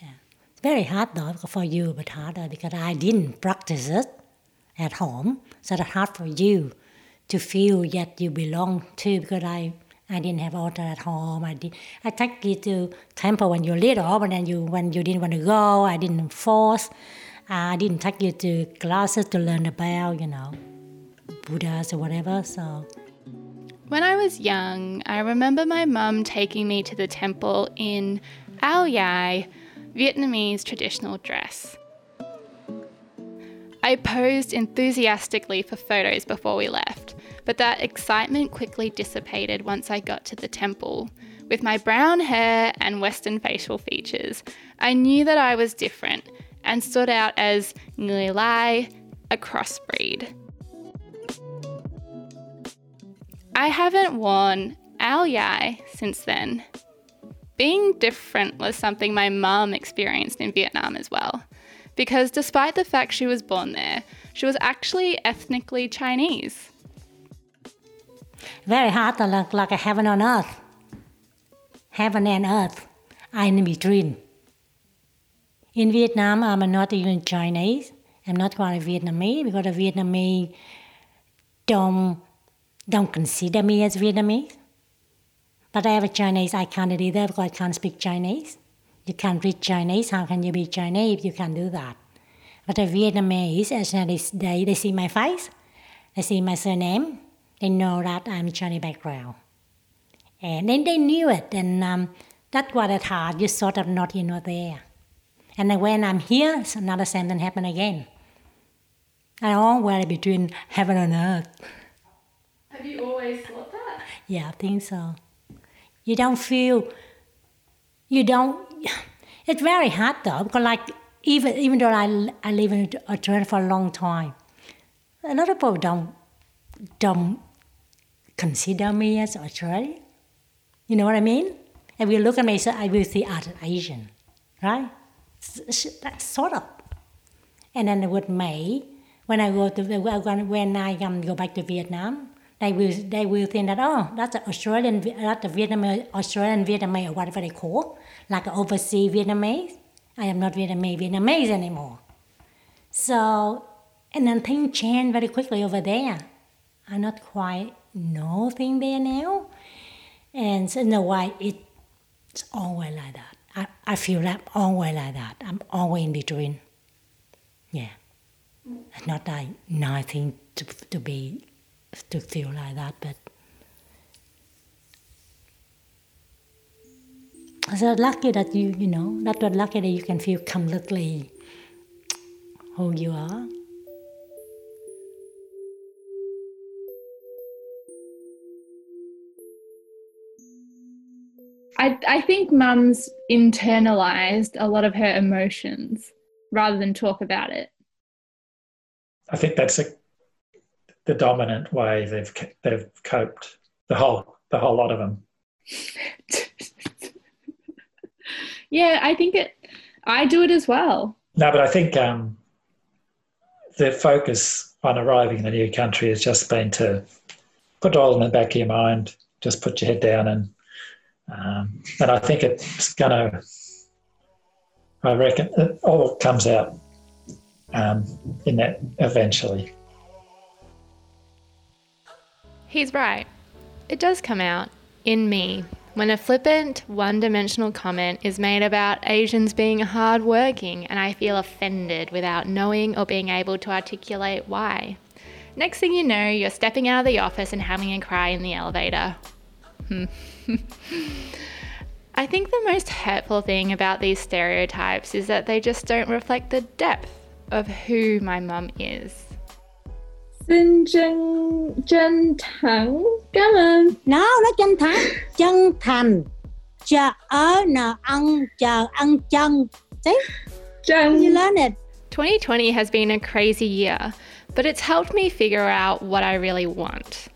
Yeah. 0.02 0.18
Very 0.64 0.84
hard 0.84 1.10
though 1.16 1.34
for 1.34 1.64
you, 1.64 1.94
but 1.96 2.10
harder 2.10 2.48
because 2.50 2.74
I 2.74 2.94
didn't 2.94 3.42
practice 3.42 3.90
it 3.90 4.08
at 4.78 4.94
home. 4.94 5.42
So 5.62 5.76
it's 5.76 5.84
hard 5.84 6.16
for 6.16 6.26
you 6.26 6.72
to 7.28 7.40
feel 7.40 7.82
that 7.92 8.22
you 8.22 8.30
belong 8.30 8.86
to 8.98 9.20
because 9.20 9.44
I 9.44 9.74
I 10.10 10.20
didn't 10.20 10.40
have 10.40 10.56
altar 10.56 10.84
at 10.84 11.00
home. 11.00 11.44
I 11.44 11.54
did 11.54 11.76
I 12.04 12.12
take 12.12 12.46
you 12.46 12.56
to 12.56 12.90
temple 13.16 13.50
when 13.50 13.64
you're 13.64 13.78
little, 13.78 14.20
but 14.20 14.30
then 14.30 14.46
you 14.46 14.62
when 14.62 14.94
you 14.94 15.04
didn't 15.04 15.22
want 15.22 15.34
to 15.34 15.40
go, 15.40 15.84
I 15.84 15.98
didn't 15.98 16.32
force. 16.34 16.90
I 17.50 17.76
didn't 17.78 18.00
take 18.00 18.22
you 18.22 18.32
to 18.34 18.66
classes 18.80 19.26
to 19.26 19.40
learn 19.40 19.66
about, 19.66 20.20
you 20.20 20.28
know, 20.28 20.52
Buddhas 21.46 21.94
or 21.94 21.98
whatever. 21.98 22.44
So 22.44 22.86
When 23.90 24.04
I 24.04 24.18
was 24.18 24.42
young, 24.42 25.02
I 25.06 25.20
remember 25.20 25.66
my 25.66 25.86
mum 25.86 26.26
taking 26.26 26.68
me 26.68 26.84
to 26.84 26.96
the 26.96 27.08
temple 27.08 27.70
in 27.78 28.20
Ao 28.62 28.86
Dai, 28.86 29.48
Vietnamese 29.96 30.66
traditional 30.66 31.18
dress. 31.20 31.78
I 33.84 33.96
posed 33.96 34.54
enthusiastically 34.54 35.62
for 35.62 35.78
photos 35.78 36.26
before 36.26 36.58
we 36.58 36.68
left, 36.68 37.16
but 37.46 37.60
that 37.60 37.80
excitement 37.80 38.52
quickly 38.52 38.90
dissipated 38.90 39.62
once 39.62 39.90
I 39.90 40.02
got 40.02 40.26
to 40.26 40.36
the 40.36 40.50
temple. 40.50 41.10
With 41.50 41.64
my 41.64 41.78
brown 41.78 42.20
hair 42.20 42.74
and 42.82 43.00
Western 43.00 43.40
facial 43.40 43.78
features, 43.78 44.44
I 44.80 44.92
knew 44.92 45.24
that 45.24 45.38
I 45.38 45.56
was 45.56 45.74
different 45.74 46.30
and 46.66 46.84
stood 46.84 47.10
out 47.10 47.32
as 47.38 47.74
người 47.98 48.34
lai, 48.34 48.90
a 49.32 49.38
crossbreed. 49.38 50.34
I 53.58 53.70
haven't 53.70 54.14
worn 54.14 54.78
Ao 55.00 55.26
Dai 55.26 55.80
since 55.96 56.26
then. 56.26 56.64
Being 57.58 57.98
different 57.98 58.60
was 58.60 58.76
something 58.76 59.16
my 59.16 59.30
mum 59.30 59.74
experienced 59.74 60.40
in 60.40 60.52
Vietnam 60.52 60.96
as 60.96 61.10
well, 61.10 61.44
because 61.96 62.30
despite 62.30 62.76
the 62.76 62.86
fact 62.86 63.14
she 63.14 63.26
was 63.26 63.42
born 63.42 63.72
there, 63.72 64.04
she 64.34 64.46
was 64.46 64.58
actually 64.62 65.18
ethnically 65.26 65.90
Chinese. 65.90 66.70
very 68.68 68.90
hard 68.90 69.18
to 69.18 69.26
look 69.26 69.54
like 69.54 69.72
a 69.72 69.76
heaven 69.76 70.06
on 70.06 70.22
earth. 70.22 70.62
Heaven 71.90 72.28
and 72.28 72.46
earth 72.46 72.88
are 73.34 73.46
in 73.46 73.64
between. 73.64 74.18
In 75.74 75.92
Vietnam, 75.92 76.44
I'm 76.44 76.72
not 76.72 76.94
even 76.94 77.26
Chinese. 77.26 77.92
I'm 78.28 78.36
not 78.36 78.56
quite 78.56 78.76
a 78.76 78.86
Vietnamese 78.86 79.46
because 79.46 79.64
the 79.64 79.72
Vietnamese 79.72 80.54
don't 81.66 82.22
don't 82.88 83.12
consider 83.12 83.64
me 83.64 83.84
as 83.84 83.98
Vietnamese. 83.98 84.56
But 85.72 85.86
I 85.86 85.92
have 85.92 86.04
a 86.04 86.08
Chinese, 86.08 86.54
I 86.54 86.66
can't 86.66 87.00
either 87.00 87.28
because 87.28 87.46
I 87.46 87.50
can't 87.50 87.76
speak 87.76 88.00
Chinese. 88.00 88.58
You 89.06 89.14
can't 89.14 89.44
read 89.44 89.62
Chinese, 89.62 90.10
how 90.10 90.26
can 90.26 90.44
you 90.44 90.52
be 90.52 90.66
Chinese 90.66 91.20
if 91.20 91.26
you 91.26 91.34
can't 91.34 91.56
do 91.56 91.70
that? 91.70 91.96
But 92.66 92.76
the 92.76 92.84
Vietnamese, 92.84 93.72
as 93.72 93.90
soon 93.90 94.08
they, 94.08 94.66
they 94.66 94.74
see 94.74 94.92
my 94.92 95.08
face, 95.08 95.50
they 96.16 96.22
see 96.22 96.42
my 96.42 96.56
surname, 96.56 97.20
they 97.62 97.70
know 97.70 98.04
that 98.04 98.28
I'm 98.28 98.52
Chinese 98.52 98.82
background. 98.82 99.36
And 100.42 100.68
then 100.68 100.84
they 100.84 100.98
knew 100.98 101.30
it, 101.30 101.48
and 101.52 101.84
um, 101.84 102.10
that's 102.52 102.74
why 102.74 102.88
it's 102.88 103.06
hard, 103.06 103.42
you 103.42 103.48
sort 103.48 103.78
of 103.78 103.88
not 103.88 104.12
here 104.12 104.24
nor 104.24 104.42
there. 104.42 104.82
And 105.58 105.72
then 105.72 105.80
when 105.80 106.04
I'm 106.04 106.20
here, 106.20 106.64
another 106.76 107.06
same 107.06 107.30
thing 107.30 107.40
happen 107.40 107.66
again. 107.66 108.08
I 109.42 109.54
always 109.54 110.06
between 110.06 110.52
heaven 110.70 110.98
and 110.98 111.14
earth. 111.14 111.62
Have 112.78 112.86
you 112.86 113.04
always 113.04 113.44
thought 113.46 113.72
that? 113.72 114.02
Yeah, 114.28 114.50
I 114.50 114.52
think 114.52 114.84
so. 114.84 115.16
You 116.04 116.16
don't 116.16 116.36
feel, 116.36 116.88
you 118.08 118.24
don't, 118.24 118.68
it's 119.48 119.62
very 119.62 119.90
hard 119.90 120.18
though, 120.24 120.44
because 120.44 120.62
like, 120.62 120.82
even, 121.24 121.58
even 121.58 121.80
though 121.80 121.90
I, 121.90 122.30
I 122.44 122.52
live 122.52 122.72
in 122.72 122.90
Australia 123.10 123.46
for 123.46 123.60
a 123.60 123.68
long 123.68 123.92
time, 123.92 124.36
a 125.24 125.34
lot 125.34 125.50
of 125.50 125.58
people 125.58 125.76
don't, 125.76 126.14
don't 127.00 127.40
consider 128.38 128.94
me 128.94 129.20
as 129.20 129.36
Australian. 129.36 130.00
You 130.86 130.96
know 130.98 131.06
what 131.06 131.16
I 131.16 131.22
mean? 131.22 131.56
If 131.98 132.10
you 132.10 132.20
look 132.20 132.38
at 132.38 132.46
me, 132.46 132.60
so 132.60 132.72
I 132.72 132.88
will 132.88 133.04
see 133.04 133.26
as 133.26 133.50
Asian, 133.62 134.10
right? 134.62 134.90
That's 135.66 136.24
sort 136.24 136.54
of. 136.54 136.64
And 137.74 137.88
then 137.88 138.10
with 138.10 138.30
me, 138.30 138.86
when 139.26 139.42
I 139.42 139.52
go 139.52 139.68
to 139.70 139.82
when 139.84 140.78
I 140.78 140.94
go 140.96 141.36
back 141.36 141.56
to 141.56 141.64
Vietnam, 141.64 142.27
they 142.60 142.72
will 142.72 142.92
they 143.10 143.26
will 143.26 143.46
think 143.46 143.68
that 143.68 143.78
oh 143.80 144.10
that's 144.16 144.36
an 144.36 144.42
Australian 144.48 145.02
that's 145.02 145.46
a 145.46 145.50
Vietnamese 145.50 146.12
Australian 146.14 146.66
Vietnamese 146.66 147.10
or 147.10 147.14
whatever 147.14 147.42
they 147.42 147.50
call 147.50 147.98
like 148.30 148.48
overseas 148.48 149.12
Vietnamese. 149.12 149.78
I 150.18 150.26
am 150.26 150.40
not 150.40 150.54
Vietnamese 150.54 151.00
Vietnamese 151.00 151.50
anymore. 151.50 152.00
So 152.92 153.66
and 154.14 154.28
then 154.28 154.42
things 154.42 154.78
change 154.78 155.14
very 155.14 155.28
quickly 155.28 155.64
over 155.64 155.82
there. 155.82 156.18
I'm 156.90 157.02
not 157.02 157.22
quite 157.22 157.74
know 157.94 158.50
thing 158.50 158.80
there 158.80 159.00
now, 159.00 159.48
and 160.34 160.72
so 160.72 160.82
in 160.82 160.94
a 160.94 161.02
way 161.02 161.34
it's 161.40 162.46
always 162.54 162.96
like 162.96 163.14
that. 163.14 163.38
I, 163.56 163.68
I 163.86 163.96
feel 163.96 164.22
like 164.22 164.42
always 164.54 164.94
like 164.94 165.16
that. 165.16 165.36
I'm 165.46 165.62
always 165.72 166.06
in 166.06 166.14
between. 166.14 166.60
Yeah. 167.72 167.90
It's 168.96 169.08
not 169.08 169.28
like 169.28 169.48
nothing 169.68 170.38
to, 170.56 170.66
to 170.66 171.00
be 171.00 171.47
to 172.04 172.20
feel 172.20 172.52
like 172.52 172.76
that, 172.76 172.96
but 173.02 173.16
so 177.78 177.94
lucky 177.94 178.32
that 178.32 178.56
you 178.56 178.74
you 178.78 178.88
know 178.88 179.20
that 179.24 179.42
was 179.42 179.56
lucky 179.56 179.82
that 179.82 179.88
you 179.88 180.02
can 180.02 180.20
feel 180.20 180.40
completely 180.40 181.32
who 182.76 182.94
you 182.94 183.12
are. 183.12 183.48
I, 191.80 192.00
I 192.08 192.22
think 192.22 192.52
mum's 192.52 193.10
internalized 193.30 194.56
a 194.58 194.68
lot 194.68 194.84
of 194.84 194.96
her 194.96 195.16
emotions 195.16 196.12
rather 196.52 196.78
than 196.78 196.94
talk 196.94 197.22
about 197.22 197.52
it. 197.52 197.70
I 199.30 199.38
think 199.38 199.56
that's 199.56 199.78
a, 199.78 199.86
the 201.08 201.16
dominant 201.16 201.74
way 201.74 202.06
they've 202.06 202.32
they've 202.64 202.88
coped. 203.04 203.58
The 203.88 203.96
whole 203.96 204.38
the 204.52 204.60
whole 204.60 204.76
lot 204.76 204.92
of 204.92 205.00
them. 205.00 205.24
yeah, 208.70 209.00
I 209.02 209.16
think 209.16 209.34
it, 209.34 209.56
I 210.04 210.26
do 210.26 210.44
it 210.44 210.52
as 210.52 210.68
well. 210.68 211.18
No, 211.36 211.52
but 211.52 211.62
I 211.62 211.68
think 211.68 211.98
um, 211.98 212.38
the 213.78 213.92
focus 213.92 214.76
on 214.84 214.98
arriving 214.98 215.40
in 215.40 215.46
a 215.46 215.52
new 215.52 215.72
country 215.72 216.10
has 216.10 216.22
just 216.22 216.50
been 216.50 216.72
to 216.72 217.04
put 217.82 217.96
all 217.96 218.14
in 218.16 218.22
the 218.22 218.30
back 218.30 218.52
of 218.52 218.56
your 218.56 218.68
mind. 218.68 219.16
Just 219.42 219.62
put 219.62 219.82
your 219.82 219.92
head 219.92 220.02
down 220.02 220.28
and 220.28 220.50
um, 221.32 221.82
and 222.00 222.12
I 222.12 222.20
think 222.20 222.44
it's 222.44 222.94
going 222.94 223.12
to. 223.12 223.42
I 225.04 225.14
reckon 225.14 225.50
it 225.58 225.80
all 225.84 226.16
comes 226.16 226.48
out 226.48 226.78
um, 227.74 228.04
in 228.46 228.58
that 228.58 228.80
eventually. 229.00 229.74
He's 232.78 232.94
right. 232.94 233.26
It 233.90 234.00
does 234.00 234.22
come 234.22 234.40
out 234.40 234.70
in 235.04 235.30
me 235.30 235.66
when 235.96 236.12
a 236.12 236.16
flippant, 236.16 236.84
one 236.86 237.20
dimensional 237.20 237.72
comment 237.72 238.20
is 238.22 238.38
made 238.38 238.62
about 238.62 239.00
Asians 239.10 239.52
being 239.52 239.80
hardworking 239.80 240.86
and 240.86 241.00
I 241.00 241.14
feel 241.14 241.38
offended 241.38 242.12
without 242.12 242.48
knowing 242.48 242.96
or 242.96 243.08
being 243.08 243.30
able 243.30 243.58
to 243.58 243.72
articulate 243.72 244.48
why. 244.48 244.98
Next 245.56 245.80
thing 245.80 245.92
you 245.92 246.04
know, 246.04 246.30
you're 246.30 246.52
stepping 246.52 246.88
out 246.88 247.00
of 247.00 247.08
the 247.08 247.18
office 247.18 247.52
and 247.52 247.64
having 247.64 247.94
a 247.94 248.00
cry 248.00 248.28
in 248.28 248.44
the 248.44 248.54
elevator. 248.54 249.16
Hmm. 249.88 250.06
I 252.14 252.28
think 252.28 252.52
the 252.52 252.62
most 252.66 252.90
hurtful 252.90 253.42
thing 253.42 253.72
about 253.72 254.02
these 254.02 254.20
stereotypes 254.20 255.16
is 255.16 255.26
that 255.26 255.48
they 255.48 255.60
just 255.60 255.88
don't 255.88 256.10
reflect 256.10 256.52
the 256.52 256.62
depth 256.62 257.10
of 257.50 257.66
who 257.66 258.20
my 258.20 258.40
mum 258.40 258.70
is. 258.78 259.27
Xin 260.48 260.86
chân 260.86 261.14
chân 261.88 262.36
thẳng 262.40 263.04
cảm 263.34 263.54
ơn. 263.56 263.88
No, 264.06 264.26
nó 264.44 264.52
chân 264.58 264.78
thành, 264.80 265.00
chân 265.38 265.74
thành. 265.80 266.24
Chờ 266.86 267.10
ở 267.28 267.56
nờ 267.68 267.96
ăn, 268.02 268.46
chờ 268.58 268.86
ăn 268.94 269.18
chân. 269.30 269.68
See? 270.06 270.14
Chân. 270.84 271.14
You 271.14 271.34
learn 271.34 271.56
it. 271.56 271.72
2020 272.18 272.72
has 272.72 272.90
been 272.92 273.12
a 273.12 273.20
crazy 273.20 273.66
year, 273.66 274.14
but 274.56 274.66
it's 274.66 274.80
helped 274.80 275.14
me 275.14 275.30
figure 275.30 275.70
out 275.70 276.02
what 276.02 276.24
I 276.24 276.38
really 276.38 276.66
want. 276.66 277.30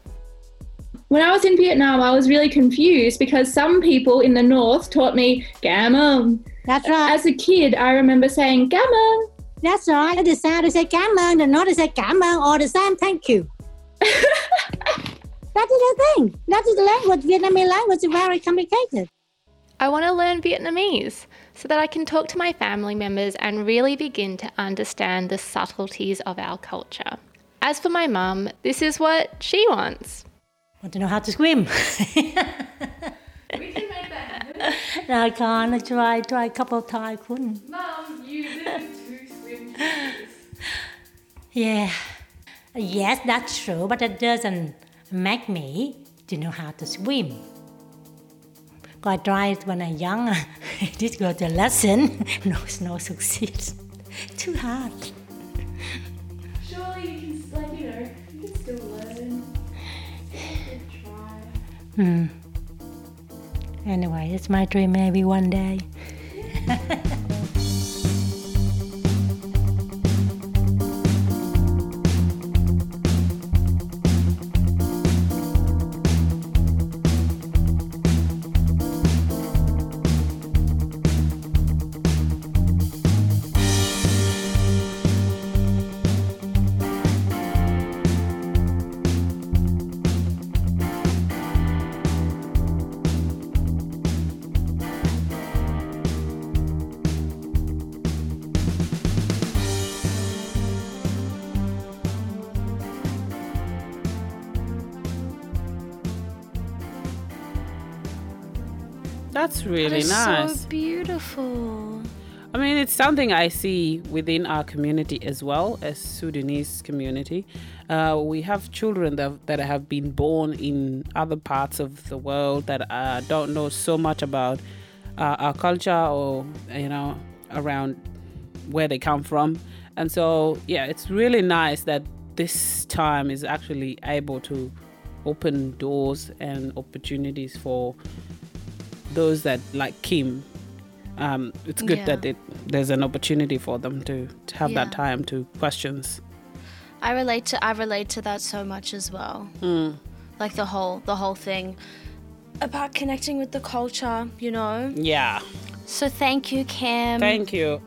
When 1.09 1.21
I 1.21 1.31
was 1.31 1.43
in 1.43 1.57
Vietnam, 1.57 2.01
I 2.01 2.11
was 2.11 2.29
really 2.29 2.49
confused 2.49 3.19
because 3.19 3.53
some 3.53 3.81
people 3.81 4.21
in 4.21 4.33
the 4.33 4.43
north 4.43 4.89
taught 4.89 5.15
me 5.15 5.45
cảm 5.61 5.95
ơn. 5.95 6.39
That's 6.65 6.87
right. 6.87 7.11
As 7.11 7.25
a 7.25 7.33
kid, 7.33 7.75
I 7.75 7.91
remember 7.91 8.29
saying 8.29 8.69
cảm 8.69 8.93
ơn. 8.93 9.40
That's 9.61 9.87
right. 9.87 10.17
At 10.17 10.25
the 10.25 10.35
south, 10.35 10.63
they 10.63 10.69
say 10.69 10.85
cảm 10.85 11.17
ơn. 11.17 11.37
The 11.37 11.47
north, 11.47 11.67
they 11.67 11.73
say 11.73 11.87
cảm 11.87 12.19
ơn 12.21 12.41
or 12.41 12.57
the 12.59 12.67
same 12.67 12.95
thank 12.97 13.29
you. 13.29 13.47
that 13.99 15.67
is 15.71 15.81
the 15.87 15.95
thing. 16.15 16.39
That 16.47 16.65
is 16.67 16.75
the 16.75 16.83
language. 16.83 17.23
Vietnamese 17.23 17.69
language 17.69 18.03
is 18.03 18.11
very 18.11 18.39
complicated. 18.39 19.09
I 19.79 19.89
want 19.89 20.05
to 20.05 20.11
learn 20.11 20.41
Vietnamese 20.41 21.25
so 21.53 21.67
that 21.67 21.79
I 21.79 21.87
can 21.87 22.05
talk 22.05 22.27
to 22.29 22.37
my 22.37 22.53
family 22.53 22.95
members 22.95 23.35
and 23.35 23.65
really 23.65 23.95
begin 23.95 24.37
to 24.37 24.51
understand 24.57 25.29
the 25.29 25.37
subtleties 25.37 26.19
of 26.21 26.37
our 26.37 26.57
culture. 26.57 27.17
As 27.63 27.79
for 27.79 27.89
my 27.89 28.07
mum, 28.07 28.49
this 28.63 28.81
is 28.81 28.99
what 28.99 29.35
she 29.39 29.65
wants. 29.69 30.25
Want 30.81 30.93
to 30.93 30.99
know 30.99 31.07
how 31.07 31.19
to 31.19 31.31
swim? 31.31 31.67
We 33.59 33.73
can 33.73 33.89
make 33.89 34.09
that 34.09 34.55
happen. 34.55 35.11
I 35.11 35.29
can't. 35.29 35.73
I 35.73 35.79
tried, 35.79 36.27
tried 36.27 36.51
a 36.51 36.53
couple 36.53 36.77
of 36.77 36.87
times, 36.87 37.19
couldn't. 37.27 37.69
Yeah. 41.53 41.91
Yes, 42.75 43.19
that's 43.25 43.63
true, 43.63 43.87
but 43.87 44.01
it 44.01 44.19
doesn't 44.19 44.73
make 45.11 45.49
me 45.49 46.05
to 46.27 46.37
know 46.37 46.51
how 46.51 46.71
to 46.71 46.85
swim. 46.85 47.37
I 49.03 49.17
tried 49.17 49.63
when 49.65 49.81
I'm 49.81 49.97
young. 49.97 50.29
I 50.81 50.91
did 50.97 51.17
go 51.19 51.33
to 51.33 51.49
lesson. 51.49 52.25
No, 52.45 52.57
no 52.81 52.97
succeed. 52.97 53.59
Too 54.37 54.55
hard. 54.55 54.93
Surely 56.67 57.11
you 57.11 57.43
can, 57.43 57.51
like, 57.51 57.79
you 57.79 57.89
know, 57.89 58.09
you 58.33 58.47
can 58.47 58.55
still 58.55 58.87
learn. 58.87 59.43
try. 61.03 61.41
Hmm. 61.95 62.25
Anyway, 63.85 64.31
it's 64.33 64.49
my 64.49 64.65
dream 64.65 64.91
maybe 64.91 65.23
one 65.23 65.49
day. 65.49 65.79
That's 109.31 109.65
really 109.65 109.89
That 109.89 109.97
is 109.99 110.09
nice. 110.09 110.61
so 110.61 110.67
beautiful. 110.67 112.01
I 112.53 112.57
mean, 112.57 112.75
it's 112.77 112.91
something 112.91 113.31
I 113.31 113.47
see 113.47 114.01
within 114.09 114.45
our 114.45 114.65
community 114.65 115.23
as 115.23 115.41
well 115.41 115.79
as 115.81 115.97
Sudanese 115.97 116.81
community. 116.81 117.45
Uh, 117.89 118.19
we 118.21 118.41
have 118.41 118.69
children 118.71 119.15
that, 119.15 119.47
that 119.47 119.59
have 119.59 119.87
been 119.87 120.11
born 120.11 120.53
in 120.53 121.05
other 121.15 121.37
parts 121.37 121.79
of 121.79 122.09
the 122.09 122.17
world 122.17 122.65
that 122.65 122.91
uh, 122.91 123.21
don't 123.21 123.53
know 123.53 123.69
so 123.69 123.97
much 123.97 124.21
about 124.21 124.59
uh, 125.17 125.37
our 125.39 125.53
culture 125.53 125.91
or 125.93 126.45
you 126.73 126.89
know 126.89 127.17
around 127.51 127.95
where 128.69 128.87
they 128.87 128.99
come 128.99 129.23
from, 129.23 129.57
and 129.97 130.11
so 130.11 130.57
yeah, 130.67 130.85
it's 130.85 131.09
really 131.09 131.41
nice 131.41 131.83
that 131.83 132.03
this 132.35 132.85
time 132.85 133.29
is 133.29 133.43
actually 133.43 133.97
able 134.03 134.39
to 134.41 134.71
open 135.25 135.75
doors 135.77 136.31
and 136.39 136.71
opportunities 136.77 137.55
for 137.57 137.93
those 139.13 139.43
that 139.43 139.59
like 139.73 139.99
Kim. 140.01 140.43
Um, 141.17 141.53
it's 141.67 141.81
good 141.81 141.99
Yeah. 141.99 142.05
that 142.05 142.25
it, 142.25 142.37
there's 142.67 142.89
an 142.89 143.03
opportunity 143.03 143.57
for 143.57 143.77
them 143.77 144.01
to, 144.03 144.27
to 144.47 144.57
have 144.57 144.71
Yeah. 144.71 144.85
that 144.85 144.93
time 144.93 145.23
to 145.25 145.45
questions. 145.59 146.21
I 147.01 147.11
relate 147.13 147.45
to 147.47 147.63
I 147.63 147.71
relate 147.71 148.09
to 148.09 148.21
that 148.21 148.41
so 148.41 148.63
much 148.63 148.93
as 148.93 149.11
well. 149.11 149.47
Mm. 149.61 149.97
Like 150.39 150.53
the 150.53 150.65
whole 150.65 151.01
the 151.05 151.15
whole 151.15 151.35
thing 151.35 151.75
about 152.61 152.93
connecting 152.93 153.37
with 153.37 153.51
the 153.51 153.59
culture, 153.59 154.27
you 154.39 154.51
know. 154.51 154.91
Yeah. 154.95 155.39
So 155.85 156.07
thank 156.09 156.51
you, 156.51 156.63
Kim. 156.65 157.19
Thank 157.19 157.51
you. 157.53 157.81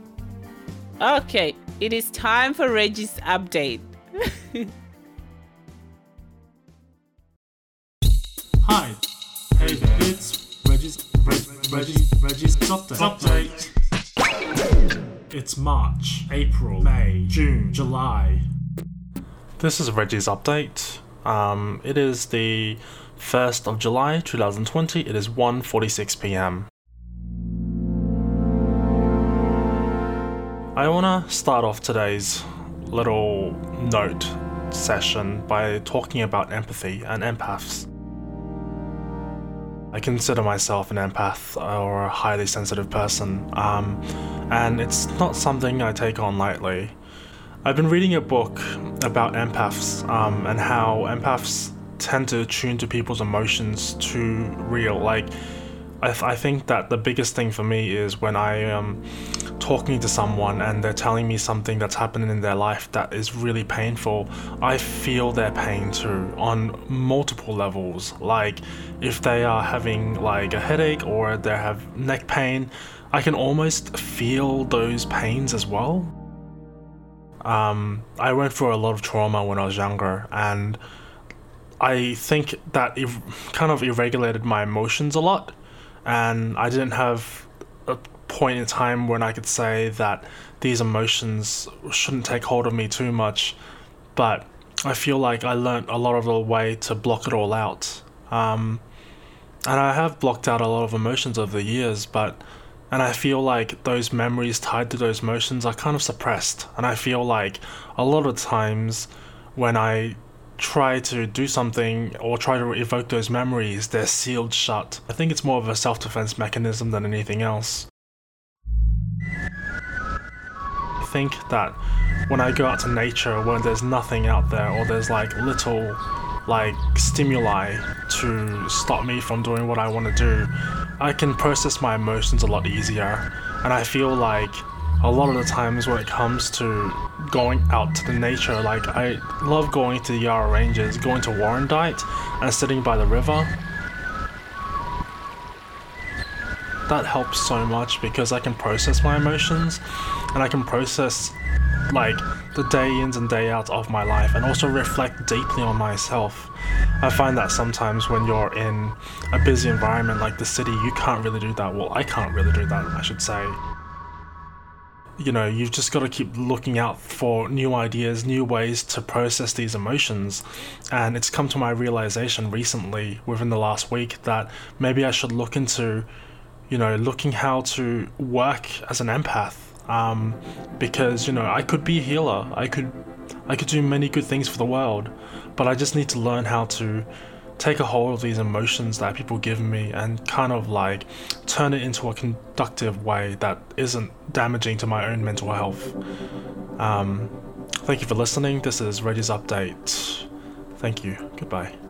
Okay, 1.00 1.54
it 1.80 1.92
is 1.92 2.10
time 2.10 2.54
for 2.54 2.70
Reggie's 2.70 3.14
update. 3.20 3.80
Hi. 8.66 8.94
Hey 9.58 9.74
there. 9.74 9.96
It's 10.00 10.08
Reggie's 10.08 10.32
Reg, 10.32 10.43
Reggie's 11.74 12.12
Reggie's 12.22 12.56
update. 12.56 13.68
update. 14.16 15.34
It's 15.34 15.56
March, 15.56 16.22
April, 16.30 16.80
May, 16.80 17.24
June, 17.26 17.72
July. 17.72 18.42
This 19.58 19.80
is 19.80 19.90
Reggie's 19.90 20.26
update. 20.26 21.00
Um, 21.26 21.80
it 21.82 21.98
is 21.98 22.26
the 22.26 22.76
1st 23.18 23.66
of 23.66 23.80
July 23.80 24.20
2020. 24.20 25.00
It 25.00 25.16
is 25.16 25.28
1:46 25.28 26.20
p.m. 26.20 26.68
I 30.76 30.86
want 30.88 31.26
to 31.26 31.34
start 31.34 31.64
off 31.64 31.80
today's 31.80 32.44
little 32.84 33.50
note 33.90 34.28
session 34.70 35.44
by 35.48 35.80
talking 35.80 36.22
about 36.22 36.52
empathy 36.52 37.02
and 37.02 37.24
empaths. 37.24 37.88
I 39.94 40.00
consider 40.00 40.42
myself 40.42 40.90
an 40.90 40.96
empath 40.96 41.56
or 41.56 42.06
a 42.06 42.08
highly 42.08 42.46
sensitive 42.46 42.90
person, 42.90 43.48
um, 43.52 44.02
and 44.50 44.80
it's 44.80 45.06
not 45.20 45.36
something 45.36 45.82
I 45.82 45.92
take 45.92 46.18
on 46.18 46.36
lightly. 46.36 46.90
I've 47.64 47.76
been 47.76 47.88
reading 47.88 48.16
a 48.16 48.20
book 48.20 48.58
about 49.04 49.34
empaths 49.34 50.06
um, 50.08 50.46
and 50.46 50.58
how 50.58 51.04
empaths 51.06 51.70
tend 51.98 52.28
to 52.30 52.44
tune 52.44 52.76
to 52.78 52.88
people's 52.88 53.20
emotions 53.20 53.94
too 54.00 54.46
real. 54.68 54.98
Like, 54.98 55.28
I, 56.02 56.08
th- 56.08 56.22
I 56.22 56.34
think 56.36 56.66
that 56.66 56.90
the 56.90 56.96
biggest 56.96 57.34
thing 57.34 57.50
for 57.50 57.64
me 57.64 57.96
is 57.96 58.20
when 58.20 58.36
I 58.36 58.56
am 58.56 59.02
talking 59.58 59.98
to 60.00 60.08
someone 60.08 60.60
and 60.60 60.84
they're 60.84 60.92
telling 60.92 61.26
me 61.26 61.38
something 61.38 61.78
that's 61.78 61.94
happening 61.94 62.28
in 62.28 62.40
their 62.40 62.54
life 62.54 62.90
that 62.92 63.14
is 63.14 63.34
really 63.34 63.64
painful. 63.64 64.28
I 64.60 64.76
feel 64.76 65.32
their 65.32 65.52
pain 65.52 65.90
too 65.90 66.34
on 66.36 66.84
multiple 66.88 67.54
levels. 67.54 68.12
Like, 68.20 68.58
if 69.00 69.22
they 69.22 69.44
are 69.44 69.62
having 69.62 70.20
like 70.20 70.52
a 70.52 70.60
headache 70.60 71.06
or 71.06 71.36
they 71.36 71.56
have 71.56 71.96
neck 71.96 72.26
pain, 72.26 72.70
I 73.12 73.22
can 73.22 73.34
almost 73.34 73.96
feel 73.96 74.64
those 74.64 75.06
pains 75.06 75.54
as 75.54 75.66
well. 75.66 76.04
Um, 77.44 78.02
I 78.18 78.32
went 78.32 78.52
through 78.52 78.74
a 78.74 78.76
lot 78.76 78.92
of 78.92 79.02
trauma 79.02 79.44
when 79.44 79.58
I 79.58 79.64
was 79.64 79.76
younger, 79.76 80.26
and 80.32 80.78
I 81.80 82.14
think 82.14 82.54
that 82.72 82.96
it 82.96 83.08
kind 83.52 83.70
of 83.70 83.82
irregulated 83.82 84.44
my 84.44 84.62
emotions 84.62 85.14
a 85.14 85.20
lot, 85.20 85.52
and 86.04 86.56
I 86.58 86.70
didn't 86.70 86.92
have 86.92 87.46
a 87.86 87.96
point 88.28 88.58
in 88.58 88.66
time 88.66 89.08
when 89.08 89.22
I 89.22 89.32
could 89.32 89.46
say 89.46 89.90
that 89.90 90.24
these 90.60 90.80
emotions 90.80 91.68
shouldn't 91.90 92.24
take 92.24 92.44
hold 92.44 92.66
of 92.66 92.72
me 92.72 92.88
too 92.88 93.12
much, 93.12 93.56
but 94.14 94.46
I 94.84 94.94
feel 94.94 95.18
like 95.18 95.44
I 95.44 95.52
learnt 95.54 95.88
a 95.88 95.96
lot 95.96 96.14
of 96.14 96.24
the 96.24 96.38
way 96.38 96.74
to 96.76 96.94
block 96.94 97.26
it 97.26 97.32
all 97.32 97.52
out. 97.52 98.02
Um, 98.30 98.80
and 99.66 99.80
I 99.80 99.94
have 99.94 100.20
blocked 100.20 100.48
out 100.48 100.60
a 100.60 100.66
lot 100.66 100.84
of 100.84 100.92
emotions 100.92 101.38
over 101.38 101.56
the 101.56 101.62
years, 101.62 102.06
but 102.06 102.42
and 102.90 103.02
I 103.02 103.12
feel 103.12 103.42
like 103.42 103.82
those 103.84 104.12
memories 104.12 104.60
tied 104.60 104.90
to 104.92 104.96
those 104.96 105.22
emotions 105.22 105.66
are 105.66 105.74
kind 105.74 105.96
of 105.96 106.02
suppressed. 106.02 106.68
And 106.76 106.86
I 106.86 106.94
feel 106.94 107.24
like 107.24 107.58
a 107.96 108.04
lot 108.04 108.26
of 108.26 108.36
times 108.36 109.08
when 109.54 109.76
I 109.76 110.16
try 110.58 111.00
to 111.00 111.26
do 111.26 111.46
something 111.46 112.16
or 112.18 112.38
try 112.38 112.58
to 112.58 112.72
evoke 112.72 113.08
those 113.08 113.30
memories, 113.30 113.88
they're 113.88 114.06
sealed 114.06 114.54
shut. 114.54 115.00
I 115.08 115.12
think 115.12 115.32
it's 115.32 115.44
more 115.44 115.58
of 115.58 115.68
a 115.68 115.76
self 115.76 116.00
defense 116.00 116.38
mechanism 116.38 116.90
than 116.90 117.04
anything 117.04 117.42
else. 117.42 117.86
I 119.36 121.06
think 121.12 121.32
that 121.50 121.72
when 122.28 122.40
I 122.40 122.50
go 122.50 122.66
out 122.66 122.80
to 122.80 122.88
nature 122.88 123.40
when 123.42 123.62
there's 123.62 123.82
nothing 123.82 124.26
out 124.26 124.50
there 124.50 124.70
or 124.70 124.84
there's 124.84 125.10
like 125.10 125.36
little 125.36 125.96
like 126.46 126.74
stimuli 126.96 127.76
to 128.10 128.68
stop 128.68 129.04
me 129.04 129.20
from 129.20 129.42
doing 129.42 129.66
what 129.66 129.78
I 129.78 129.88
want 129.88 130.06
to 130.06 130.12
do, 130.12 130.46
I 131.00 131.12
can 131.12 131.34
process 131.34 131.80
my 131.80 131.94
emotions 131.94 132.42
a 132.42 132.46
lot 132.46 132.66
easier. 132.66 133.32
And 133.64 133.72
I 133.72 133.82
feel 133.82 134.14
like 134.14 134.54
a 135.04 135.10
lot 135.10 135.28
of 135.28 135.34
the 135.34 135.44
times 135.44 135.86
when 135.86 135.98
it 135.98 136.06
comes 136.06 136.50
to 136.50 136.90
going 137.30 137.62
out 137.70 137.94
to 137.94 138.06
the 138.06 138.12
nature, 138.14 138.58
like 138.62 138.88
I 138.88 139.18
love 139.42 139.70
going 139.70 140.02
to 140.04 140.12
the 140.12 140.18
Yarra 140.18 140.50
Ranges, 140.50 140.96
going 140.96 141.20
to 141.22 141.30
Warrandyte 141.30 142.02
and 142.42 142.52
sitting 142.52 142.82
by 142.82 142.96
the 142.96 143.04
river. 143.04 143.46
That 146.88 147.04
helps 147.04 147.46
so 147.46 147.66
much 147.66 148.00
because 148.00 148.32
I 148.32 148.40
can 148.40 148.54
process 148.54 149.04
my 149.04 149.16
emotions 149.18 149.78
and 150.32 150.42
I 150.42 150.48
can 150.48 150.64
process 150.64 151.34
like 151.92 152.16
the 152.56 152.66
day 152.70 152.88
ins 152.88 153.18
and 153.18 153.28
day 153.28 153.50
outs 153.50 153.68
of 153.68 153.90
my 153.90 154.04
life 154.04 154.34
and 154.34 154.42
also 154.42 154.66
reflect 154.66 155.26
deeply 155.26 155.62
on 155.62 155.76
myself. 155.76 156.50
I 157.02 157.10
find 157.10 157.36
that 157.36 157.50
sometimes 157.50 158.08
when 158.08 158.24
you're 158.24 158.54
in 158.56 158.90
a 159.34 159.38
busy 159.38 159.68
environment 159.68 160.20
like 160.20 160.38
the 160.38 160.46
city, 160.46 160.72
you 160.72 160.92
can't 160.96 161.22
really 161.22 161.40
do 161.40 161.52
that. 161.54 161.74
Well, 161.74 161.92
I 161.92 162.04
can't 162.04 162.34
really 162.34 162.52
do 162.52 162.64
that, 162.64 162.86
I 162.86 163.02
should 163.02 163.20
say. 163.20 163.44
You 165.18 165.32
know, 165.32 165.46
you've 165.46 165.70
just 165.70 165.92
got 165.92 166.00
to 166.00 166.08
keep 166.08 166.36
looking 166.36 166.78
out 166.78 167.00
for 167.00 167.48
new 167.48 167.74
ideas, 167.74 168.24
new 168.24 168.44
ways 168.44 168.82
to 168.84 169.00
process 169.00 169.52
these 169.52 169.74
emotions. 169.74 170.42
And 170.90 171.16
it's 171.16 171.30
come 171.30 171.48
to 171.50 171.58
my 171.58 171.70
realization 171.70 172.50
recently, 172.50 173.20
within 173.24 173.48
the 173.48 173.58
last 173.58 173.90
week, 173.90 174.20
that 174.22 174.50
maybe 174.78 175.04
I 175.04 175.12
should 175.12 175.30
look 175.30 175.56
into, 175.56 176.04
you 176.68 176.78
know, 176.78 176.96
looking 176.96 177.32
how 177.32 177.60
to 177.60 178.08
work 178.18 178.68
as 178.90 179.00
an 179.00 179.06
empath 179.06 179.64
um, 179.88 180.34
because 180.78 181.26
you 181.26 181.32
know 181.32 181.44
I 181.44 181.62
could 181.62 181.84
be 181.84 181.98
a 181.98 182.02
healer. 182.02 182.50
I 182.54 182.66
could 182.66 182.90
I 183.46 183.56
could 183.56 183.68
do 183.68 183.82
many 183.82 184.08
good 184.08 184.24
things 184.24 184.48
for 184.48 184.58
the 184.58 184.64
world, 184.64 185.10
but 185.56 185.66
I 185.66 185.74
just 185.74 185.94
need 185.94 186.08
to 186.10 186.18
learn 186.18 186.44
how 186.44 186.64
to 186.66 187.04
take 187.58 187.80
a 187.80 187.84
hold 187.84 188.14
of 188.14 188.20
these 188.20 188.38
emotions 188.38 188.98
that 188.98 189.14
people 189.14 189.38
give 189.38 189.60
me 189.60 189.92
and 189.92 190.26
kind 190.28 190.52
of 190.52 190.68
like 190.68 191.04
turn 191.46 191.72
it 191.72 191.82
into 191.82 192.08
a 192.10 192.14
conductive 192.14 193.04
way 193.04 193.36
that 193.40 193.60
isn't 193.76 194.10
damaging 194.32 194.78
to 194.78 194.86
my 194.86 195.06
own 195.06 195.24
mental 195.24 195.52
health. 195.52 195.94
Um, 196.80 197.30
thank 197.72 198.00
you 198.00 198.06
for 198.06 198.14
listening. 198.14 198.60
This 198.60 198.80
is 198.80 199.02
Reggie's 199.02 199.30
update. 199.30 200.26
Thank 200.78 201.04
you. 201.04 201.30
Goodbye. 201.36 201.83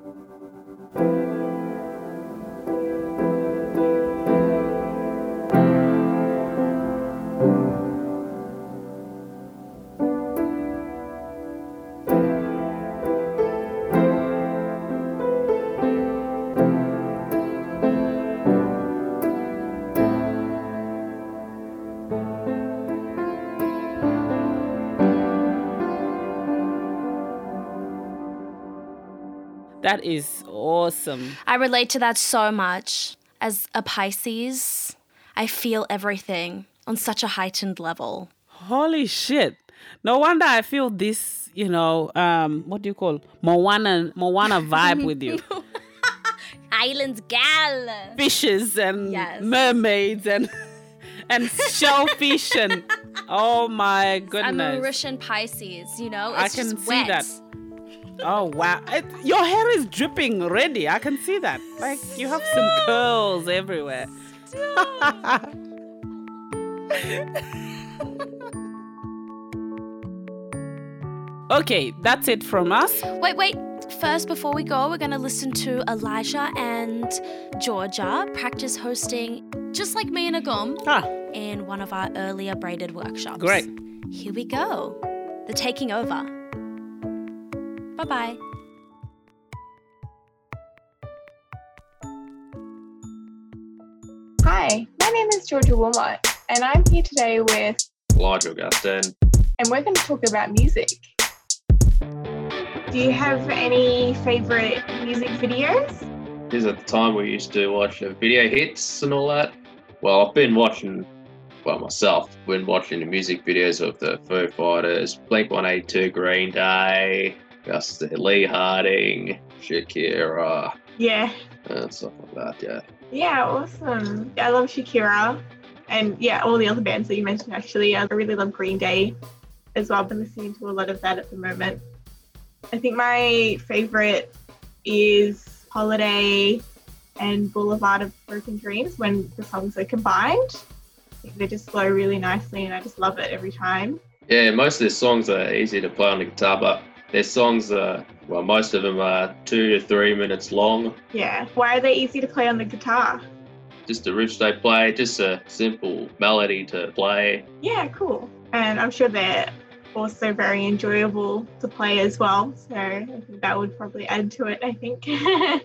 That 29.96 30.04
is 30.04 30.42
awesome. 30.48 31.36
I 31.46 31.54
relate 31.54 31.88
to 31.90 31.98
that 32.00 32.18
so 32.18 32.50
much. 32.50 33.16
As 33.40 33.68
a 33.74 33.82
Pisces, 33.82 34.96
I 35.36 35.46
feel 35.46 35.86
everything 35.90 36.64
on 36.86 36.96
such 36.96 37.22
a 37.22 37.28
heightened 37.28 37.78
level. 37.78 38.28
Holy 38.46 39.06
shit. 39.06 39.56
No 40.02 40.18
wonder 40.18 40.46
I 40.46 40.62
feel 40.62 40.88
this, 40.90 41.50
you 41.54 41.68
know, 41.68 42.10
um, 42.14 42.64
what 42.66 42.82
do 42.82 42.88
you 42.88 42.94
call 42.94 43.20
Moana 43.42 44.12
Moana 44.16 44.60
vibe 44.62 45.04
with 45.04 45.22
you. 45.22 45.38
Islands 46.72 47.20
gal. 47.28 47.88
Fishes 48.16 48.76
and 48.78 49.12
Yes. 49.12 49.42
mermaids 49.42 50.26
and 50.26 50.48
and 51.30 51.48
shellfish 51.70 52.54
and 52.56 52.82
oh 53.28 53.68
my 53.68 54.20
goodness. 54.20 54.48
I'm 54.48 54.56
goodness. 54.56 55.04
Mauritian 55.04 55.20
Pisces, 55.20 56.00
you 56.00 56.10
know? 56.10 56.32
I 56.34 56.46
It's 56.46 56.54
can 56.56 56.70
just 56.70 56.82
see 56.82 56.88
wet. 56.88 57.06
that. 57.08 57.24
Oh 58.22 58.44
wow. 58.44 58.80
It, 58.88 59.04
your 59.24 59.44
hair 59.44 59.70
is 59.78 59.86
dripping 59.86 60.42
already. 60.42 60.88
I 60.88 60.98
can 60.98 61.18
see 61.18 61.38
that. 61.40 61.60
Like 61.80 61.98
you 62.16 62.28
have 62.28 62.42
some 62.54 62.68
curls 62.86 63.48
everywhere. 63.48 64.06
okay, 71.50 71.92
that's 72.02 72.28
it 72.28 72.42
from 72.42 72.72
us. 72.72 73.02
Wait, 73.20 73.36
wait. 73.36 73.56
First, 74.00 74.28
before 74.28 74.52
we 74.52 74.64
go, 74.64 74.88
we're 74.88 74.98
going 74.98 75.10
to 75.10 75.18
listen 75.18 75.52
to 75.52 75.82
Elijah 75.88 76.50
and 76.56 77.10
Georgia 77.60 78.26
practice 78.34 78.76
hosting, 78.76 79.44
just 79.72 79.94
like 79.94 80.08
me 80.08 80.26
and 80.26 80.36
Agum, 80.36 80.76
Ah. 80.86 81.06
in 81.32 81.66
one 81.66 81.80
of 81.80 81.92
our 81.92 82.10
earlier 82.16 82.54
braided 82.54 82.94
workshops. 82.94 83.38
Great. 83.38 83.68
Here 84.10 84.32
we 84.32 84.44
go. 84.44 84.96
The 85.46 85.52
taking 85.52 85.92
over. 85.92 86.43
Bye 87.96 88.04
bye. 88.04 88.36
Hi, 94.42 94.86
my 95.00 95.10
name 95.10 95.28
is 95.28 95.46
Georgia 95.46 95.76
Wilmot, 95.76 96.26
and 96.48 96.64
I'm 96.64 96.82
here 96.90 97.04
today 97.04 97.40
with, 97.40 97.76
Elijah 98.16 98.50
Augustine. 98.50 99.14
and 99.60 99.70
we're 99.70 99.82
going 99.82 99.94
to 99.94 100.02
talk 100.02 100.26
about 100.28 100.50
music. 100.58 100.88
Do 102.90 102.98
you 102.98 103.12
have 103.12 103.48
any 103.48 104.14
favorite 104.24 104.82
music 105.04 105.28
videos? 105.40 106.52
Is 106.52 106.66
at 106.66 106.78
the 106.78 106.84
time 106.84 107.14
we 107.14 107.30
used 107.30 107.52
to 107.52 107.68
watch 107.68 108.00
the 108.00 108.10
video 108.10 108.48
hits 108.48 109.02
and 109.04 109.12
all 109.12 109.28
that. 109.28 109.52
Well, 110.02 110.26
I've 110.26 110.34
been 110.34 110.54
watching, 110.56 111.06
well, 111.64 111.78
myself, 111.78 112.36
been 112.46 112.66
watching 112.66 113.00
the 113.00 113.06
music 113.06 113.46
videos 113.46 113.80
of 113.80 113.98
the 114.00 114.18
Foo 114.28 114.48
Fighters, 114.48 115.14
Blink 115.28 115.50
182, 115.50 116.10
Green 116.10 116.50
Day, 116.50 117.36
just 117.64 118.02
Lee 118.02 118.44
Harding, 118.44 119.38
Shakira, 119.62 120.72
Yeah. 120.98 121.32
and 121.70 121.92
stuff 121.92 122.12
like 122.20 122.34
that, 122.34 122.62
yeah. 122.62 122.80
Yeah, 123.10 123.44
awesome. 123.44 124.32
I 124.38 124.50
love 124.50 124.66
Shakira, 124.66 125.40
and 125.88 126.16
yeah, 126.20 126.40
all 126.42 126.58
the 126.58 126.68
other 126.68 126.80
bands 126.80 127.08
that 127.08 127.16
you 127.16 127.24
mentioned 127.24 127.54
actually. 127.54 127.96
I 127.96 128.04
really 128.04 128.34
love 128.34 128.52
Green 128.52 128.78
Day 128.78 129.14
as 129.76 129.88
well. 129.90 130.00
I've 130.00 130.08
been 130.08 130.20
listening 130.20 130.54
to 130.56 130.68
a 130.70 130.72
lot 130.72 130.90
of 130.90 131.00
that 131.02 131.18
at 131.18 131.30
the 131.30 131.36
moment. 131.36 131.80
I 132.72 132.78
think 132.78 132.96
my 132.96 133.58
favorite 133.68 134.34
is 134.84 135.66
Holiday 135.70 136.60
and 137.20 137.52
Boulevard 137.52 138.02
of 138.02 138.12
Broken 138.26 138.56
Dreams 138.58 138.98
when 138.98 139.30
the 139.36 139.42
songs 139.42 139.76
are 139.76 139.84
combined. 139.84 140.56
They 141.36 141.46
just 141.46 141.70
flow 141.70 141.88
really 141.88 142.18
nicely, 142.18 142.64
and 142.64 142.74
I 142.74 142.80
just 142.80 142.98
love 142.98 143.18
it 143.18 143.30
every 143.30 143.52
time. 143.52 144.00
Yeah, 144.28 144.50
most 144.50 144.76
of 144.76 144.80
their 144.80 144.90
songs 144.90 145.30
are 145.30 145.52
easy 145.54 145.80
to 145.80 145.88
play 145.88 146.08
on 146.08 146.18
the 146.18 146.24
guitar, 146.26 146.58
but 146.58 146.82
their 147.14 147.22
songs 147.22 147.70
are, 147.70 148.04
well, 148.26 148.42
most 148.42 148.74
of 148.74 148.82
them 148.82 149.00
are 149.00 149.32
two 149.44 149.70
to 149.70 149.80
three 149.80 150.16
minutes 150.16 150.50
long. 150.50 150.92
Yeah. 151.12 151.46
Why 151.54 151.76
are 151.76 151.80
they 151.80 151.94
easy 151.94 152.20
to 152.20 152.26
play 152.26 152.48
on 152.48 152.58
the 152.58 152.64
guitar? 152.64 153.20
Just 153.86 154.02
the 154.02 154.10
riffs 154.10 154.36
they 154.36 154.52
play, 154.52 154.92
just 154.92 155.20
a 155.20 155.40
simple 155.46 156.08
melody 156.18 156.64
to 156.64 156.88
play. 156.88 157.46
Yeah, 157.62 157.86
cool. 157.88 158.28
And 158.52 158.80
I'm 158.80 158.90
sure 158.90 159.08
they're 159.08 159.48
also 159.94 160.32
very 160.32 160.66
enjoyable 160.66 161.46
to 161.60 161.68
play 161.68 162.00
as 162.00 162.18
well. 162.18 162.52
So 162.56 162.74
I 162.74 163.06
think 163.06 163.40
that 163.42 163.56
would 163.56 163.78
probably 163.78 164.08
add 164.08 164.32
to 164.32 164.46
it, 164.46 164.58
I 164.64 164.72
think. 164.72 165.06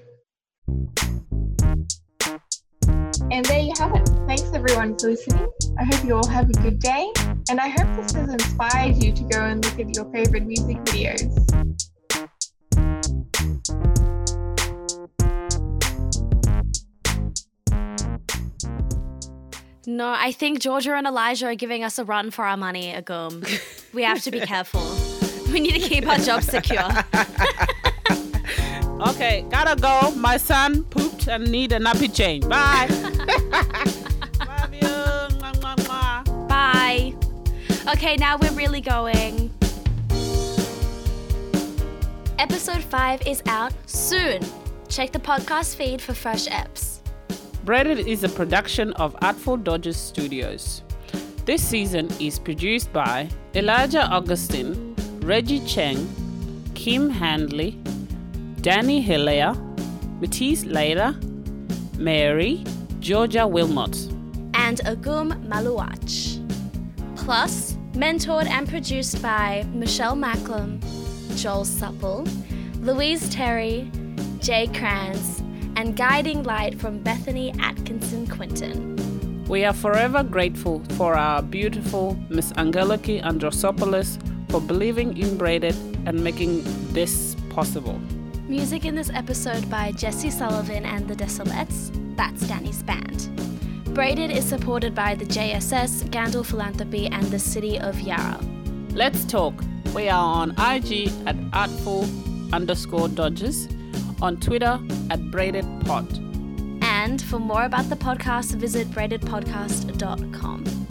and 3.31 3.45
there 3.45 3.59
you 3.59 3.73
have 3.77 3.93
it. 3.95 4.07
Thanks 4.27 4.43
everyone 4.53 4.97
for 4.97 5.09
listening. 5.09 5.47
I 5.77 5.83
hope 5.83 6.03
you 6.03 6.15
all 6.15 6.27
have 6.27 6.49
a 6.49 6.53
good 6.53 6.79
day. 6.79 7.11
And 7.49 7.59
I 7.59 7.67
hope 7.67 7.87
this 7.95 8.13
has 8.13 8.29
inspired 8.29 9.03
you 9.03 9.11
to 9.13 9.23
go 9.23 9.41
and 9.41 9.63
look 9.63 9.79
at 9.79 9.95
your 9.95 10.11
favorite 10.11 10.45
music 10.45 10.77
videos. 10.85 11.29
No, 19.85 20.13
I 20.15 20.31
think 20.31 20.59
Georgia 20.59 20.93
and 20.93 21.07
Elijah 21.07 21.47
are 21.47 21.55
giving 21.55 21.83
us 21.83 21.97
a 21.97 22.05
run 22.05 22.29
for 22.29 22.45
our 22.45 22.57
money, 22.57 22.93
Agum. 22.93 23.43
We 23.93 24.03
have 24.03 24.21
to 24.23 24.31
be 24.31 24.39
careful. 24.39 24.85
We 25.51 25.59
need 25.59 25.81
to 25.81 25.89
keep 25.89 26.07
our 26.07 26.19
jobs 26.19 26.45
secure. 26.45 26.87
Okay, 28.99 29.45
gotta 29.49 29.79
go. 29.79 30.11
My 30.17 30.35
son 30.35 30.83
pooped 30.83 30.98
and 31.29 31.49
need 31.49 31.71
a 31.71 31.79
nappy 31.79 32.13
change. 32.13 32.47
Bye. 32.47 32.87
Love 34.45 34.73
you. 34.73 34.89
Mwah, 35.37 35.53
mwah, 35.61 35.75
mwah. 35.75 36.47
Bye. 36.47 37.15
Okay, 37.93 38.15
now 38.17 38.37
we're 38.37 38.51
really 38.53 38.81
going. 38.81 39.51
Episode 42.39 42.83
5 42.83 43.27
is 43.27 43.41
out 43.47 43.73
soon. 43.85 44.41
Check 44.87 45.11
the 45.11 45.19
podcast 45.19 45.75
feed 45.75 46.01
for 46.01 46.13
fresh 46.13 46.47
eps. 46.47 46.99
Braided 47.65 48.07
is 48.07 48.23
a 48.23 48.29
production 48.29 48.93
of 48.93 49.15
Artful 49.21 49.57
Dodgers 49.57 49.97
Studios. 49.97 50.81
This 51.45 51.61
season 51.61 52.09
is 52.19 52.39
produced 52.39 52.91
by 52.93 53.29
Elijah 53.53 54.05
Augustine, 54.07 54.95
Reggie 55.21 55.63
Cheng, 55.65 56.07
Kim 56.75 57.09
Handley, 57.09 57.77
Danny 58.61 59.01
Hilaire, 59.01 59.53
Matisse 60.19 60.65
Leila, 60.65 61.17
Mary, 61.97 62.63
Georgia 62.99 63.47
Wilmot. 63.47 63.95
and 64.53 64.82
Agum 64.86 65.32
Maluach. 65.47 66.38
Plus, 67.15 67.77
mentored 67.93 68.45
and 68.47 68.67
produced 68.67 69.21
by 69.21 69.65
Michelle 69.73 70.15
Macklem, 70.15 70.79
Joel 71.38 71.65
Supple, 71.65 72.25
Louise 72.82 73.29
Terry, 73.29 73.89
Jay 74.41 74.67
Kranz, 74.67 75.39
and 75.75 75.95
guiding 75.95 76.43
light 76.43 76.79
from 76.79 76.99
Bethany 77.01 77.53
Atkinson 77.60 78.27
Quinton. 78.27 78.97
We 79.47 79.65
are 79.65 79.73
forever 79.73 80.23
grateful 80.23 80.84
for 80.97 81.15
our 81.15 81.41
beautiful 81.41 82.15
Miss 82.29 82.51
Angeliki 82.53 83.21
Androsopoulos 83.23 84.19
for 84.51 84.62
believing 84.62 85.17
in 85.17 85.38
Braided 85.38 85.75
and 86.05 86.23
making 86.23 86.63
this 86.93 87.36
possible. 87.49 87.99
Music 88.49 88.83
in 88.83 88.95
this 88.95 89.12
episode 89.13 89.69
by 89.69 89.91
Jesse 89.91 90.31
Sullivan 90.31 90.83
and 90.83 91.07
the 91.07 91.15
Desolates. 91.15 91.91
That's 92.15 92.47
Danny's 92.47 92.81
band. 92.81 93.29
Braided 93.93 94.31
is 94.31 94.43
supported 94.43 94.95
by 94.95 95.13
the 95.13 95.25
JSS, 95.25 96.09
Gandel 96.09 96.43
Philanthropy, 96.43 97.05
and 97.05 97.23
the 97.27 97.38
City 97.38 97.77
of 97.77 98.01
Yarra. 98.01 98.39
Let's 98.93 99.23
talk. 99.23 99.53
We 99.93 100.09
are 100.09 100.23
on 100.23 100.59
IG 100.59 101.12
at 101.27 101.35
artful 101.53 102.07
underscore 102.51 103.09
dodges, 103.09 103.67
on 104.19 104.38
Twitter 104.38 104.79
at 105.12 105.29
braided 105.29 105.65
pod. 105.85 106.12
And 106.81 107.21
for 107.21 107.38
more 107.38 107.65
about 107.65 107.88
the 107.91 107.97
podcast, 107.97 108.55
visit 108.55 108.89
braidedpodcast.com. 108.89 110.88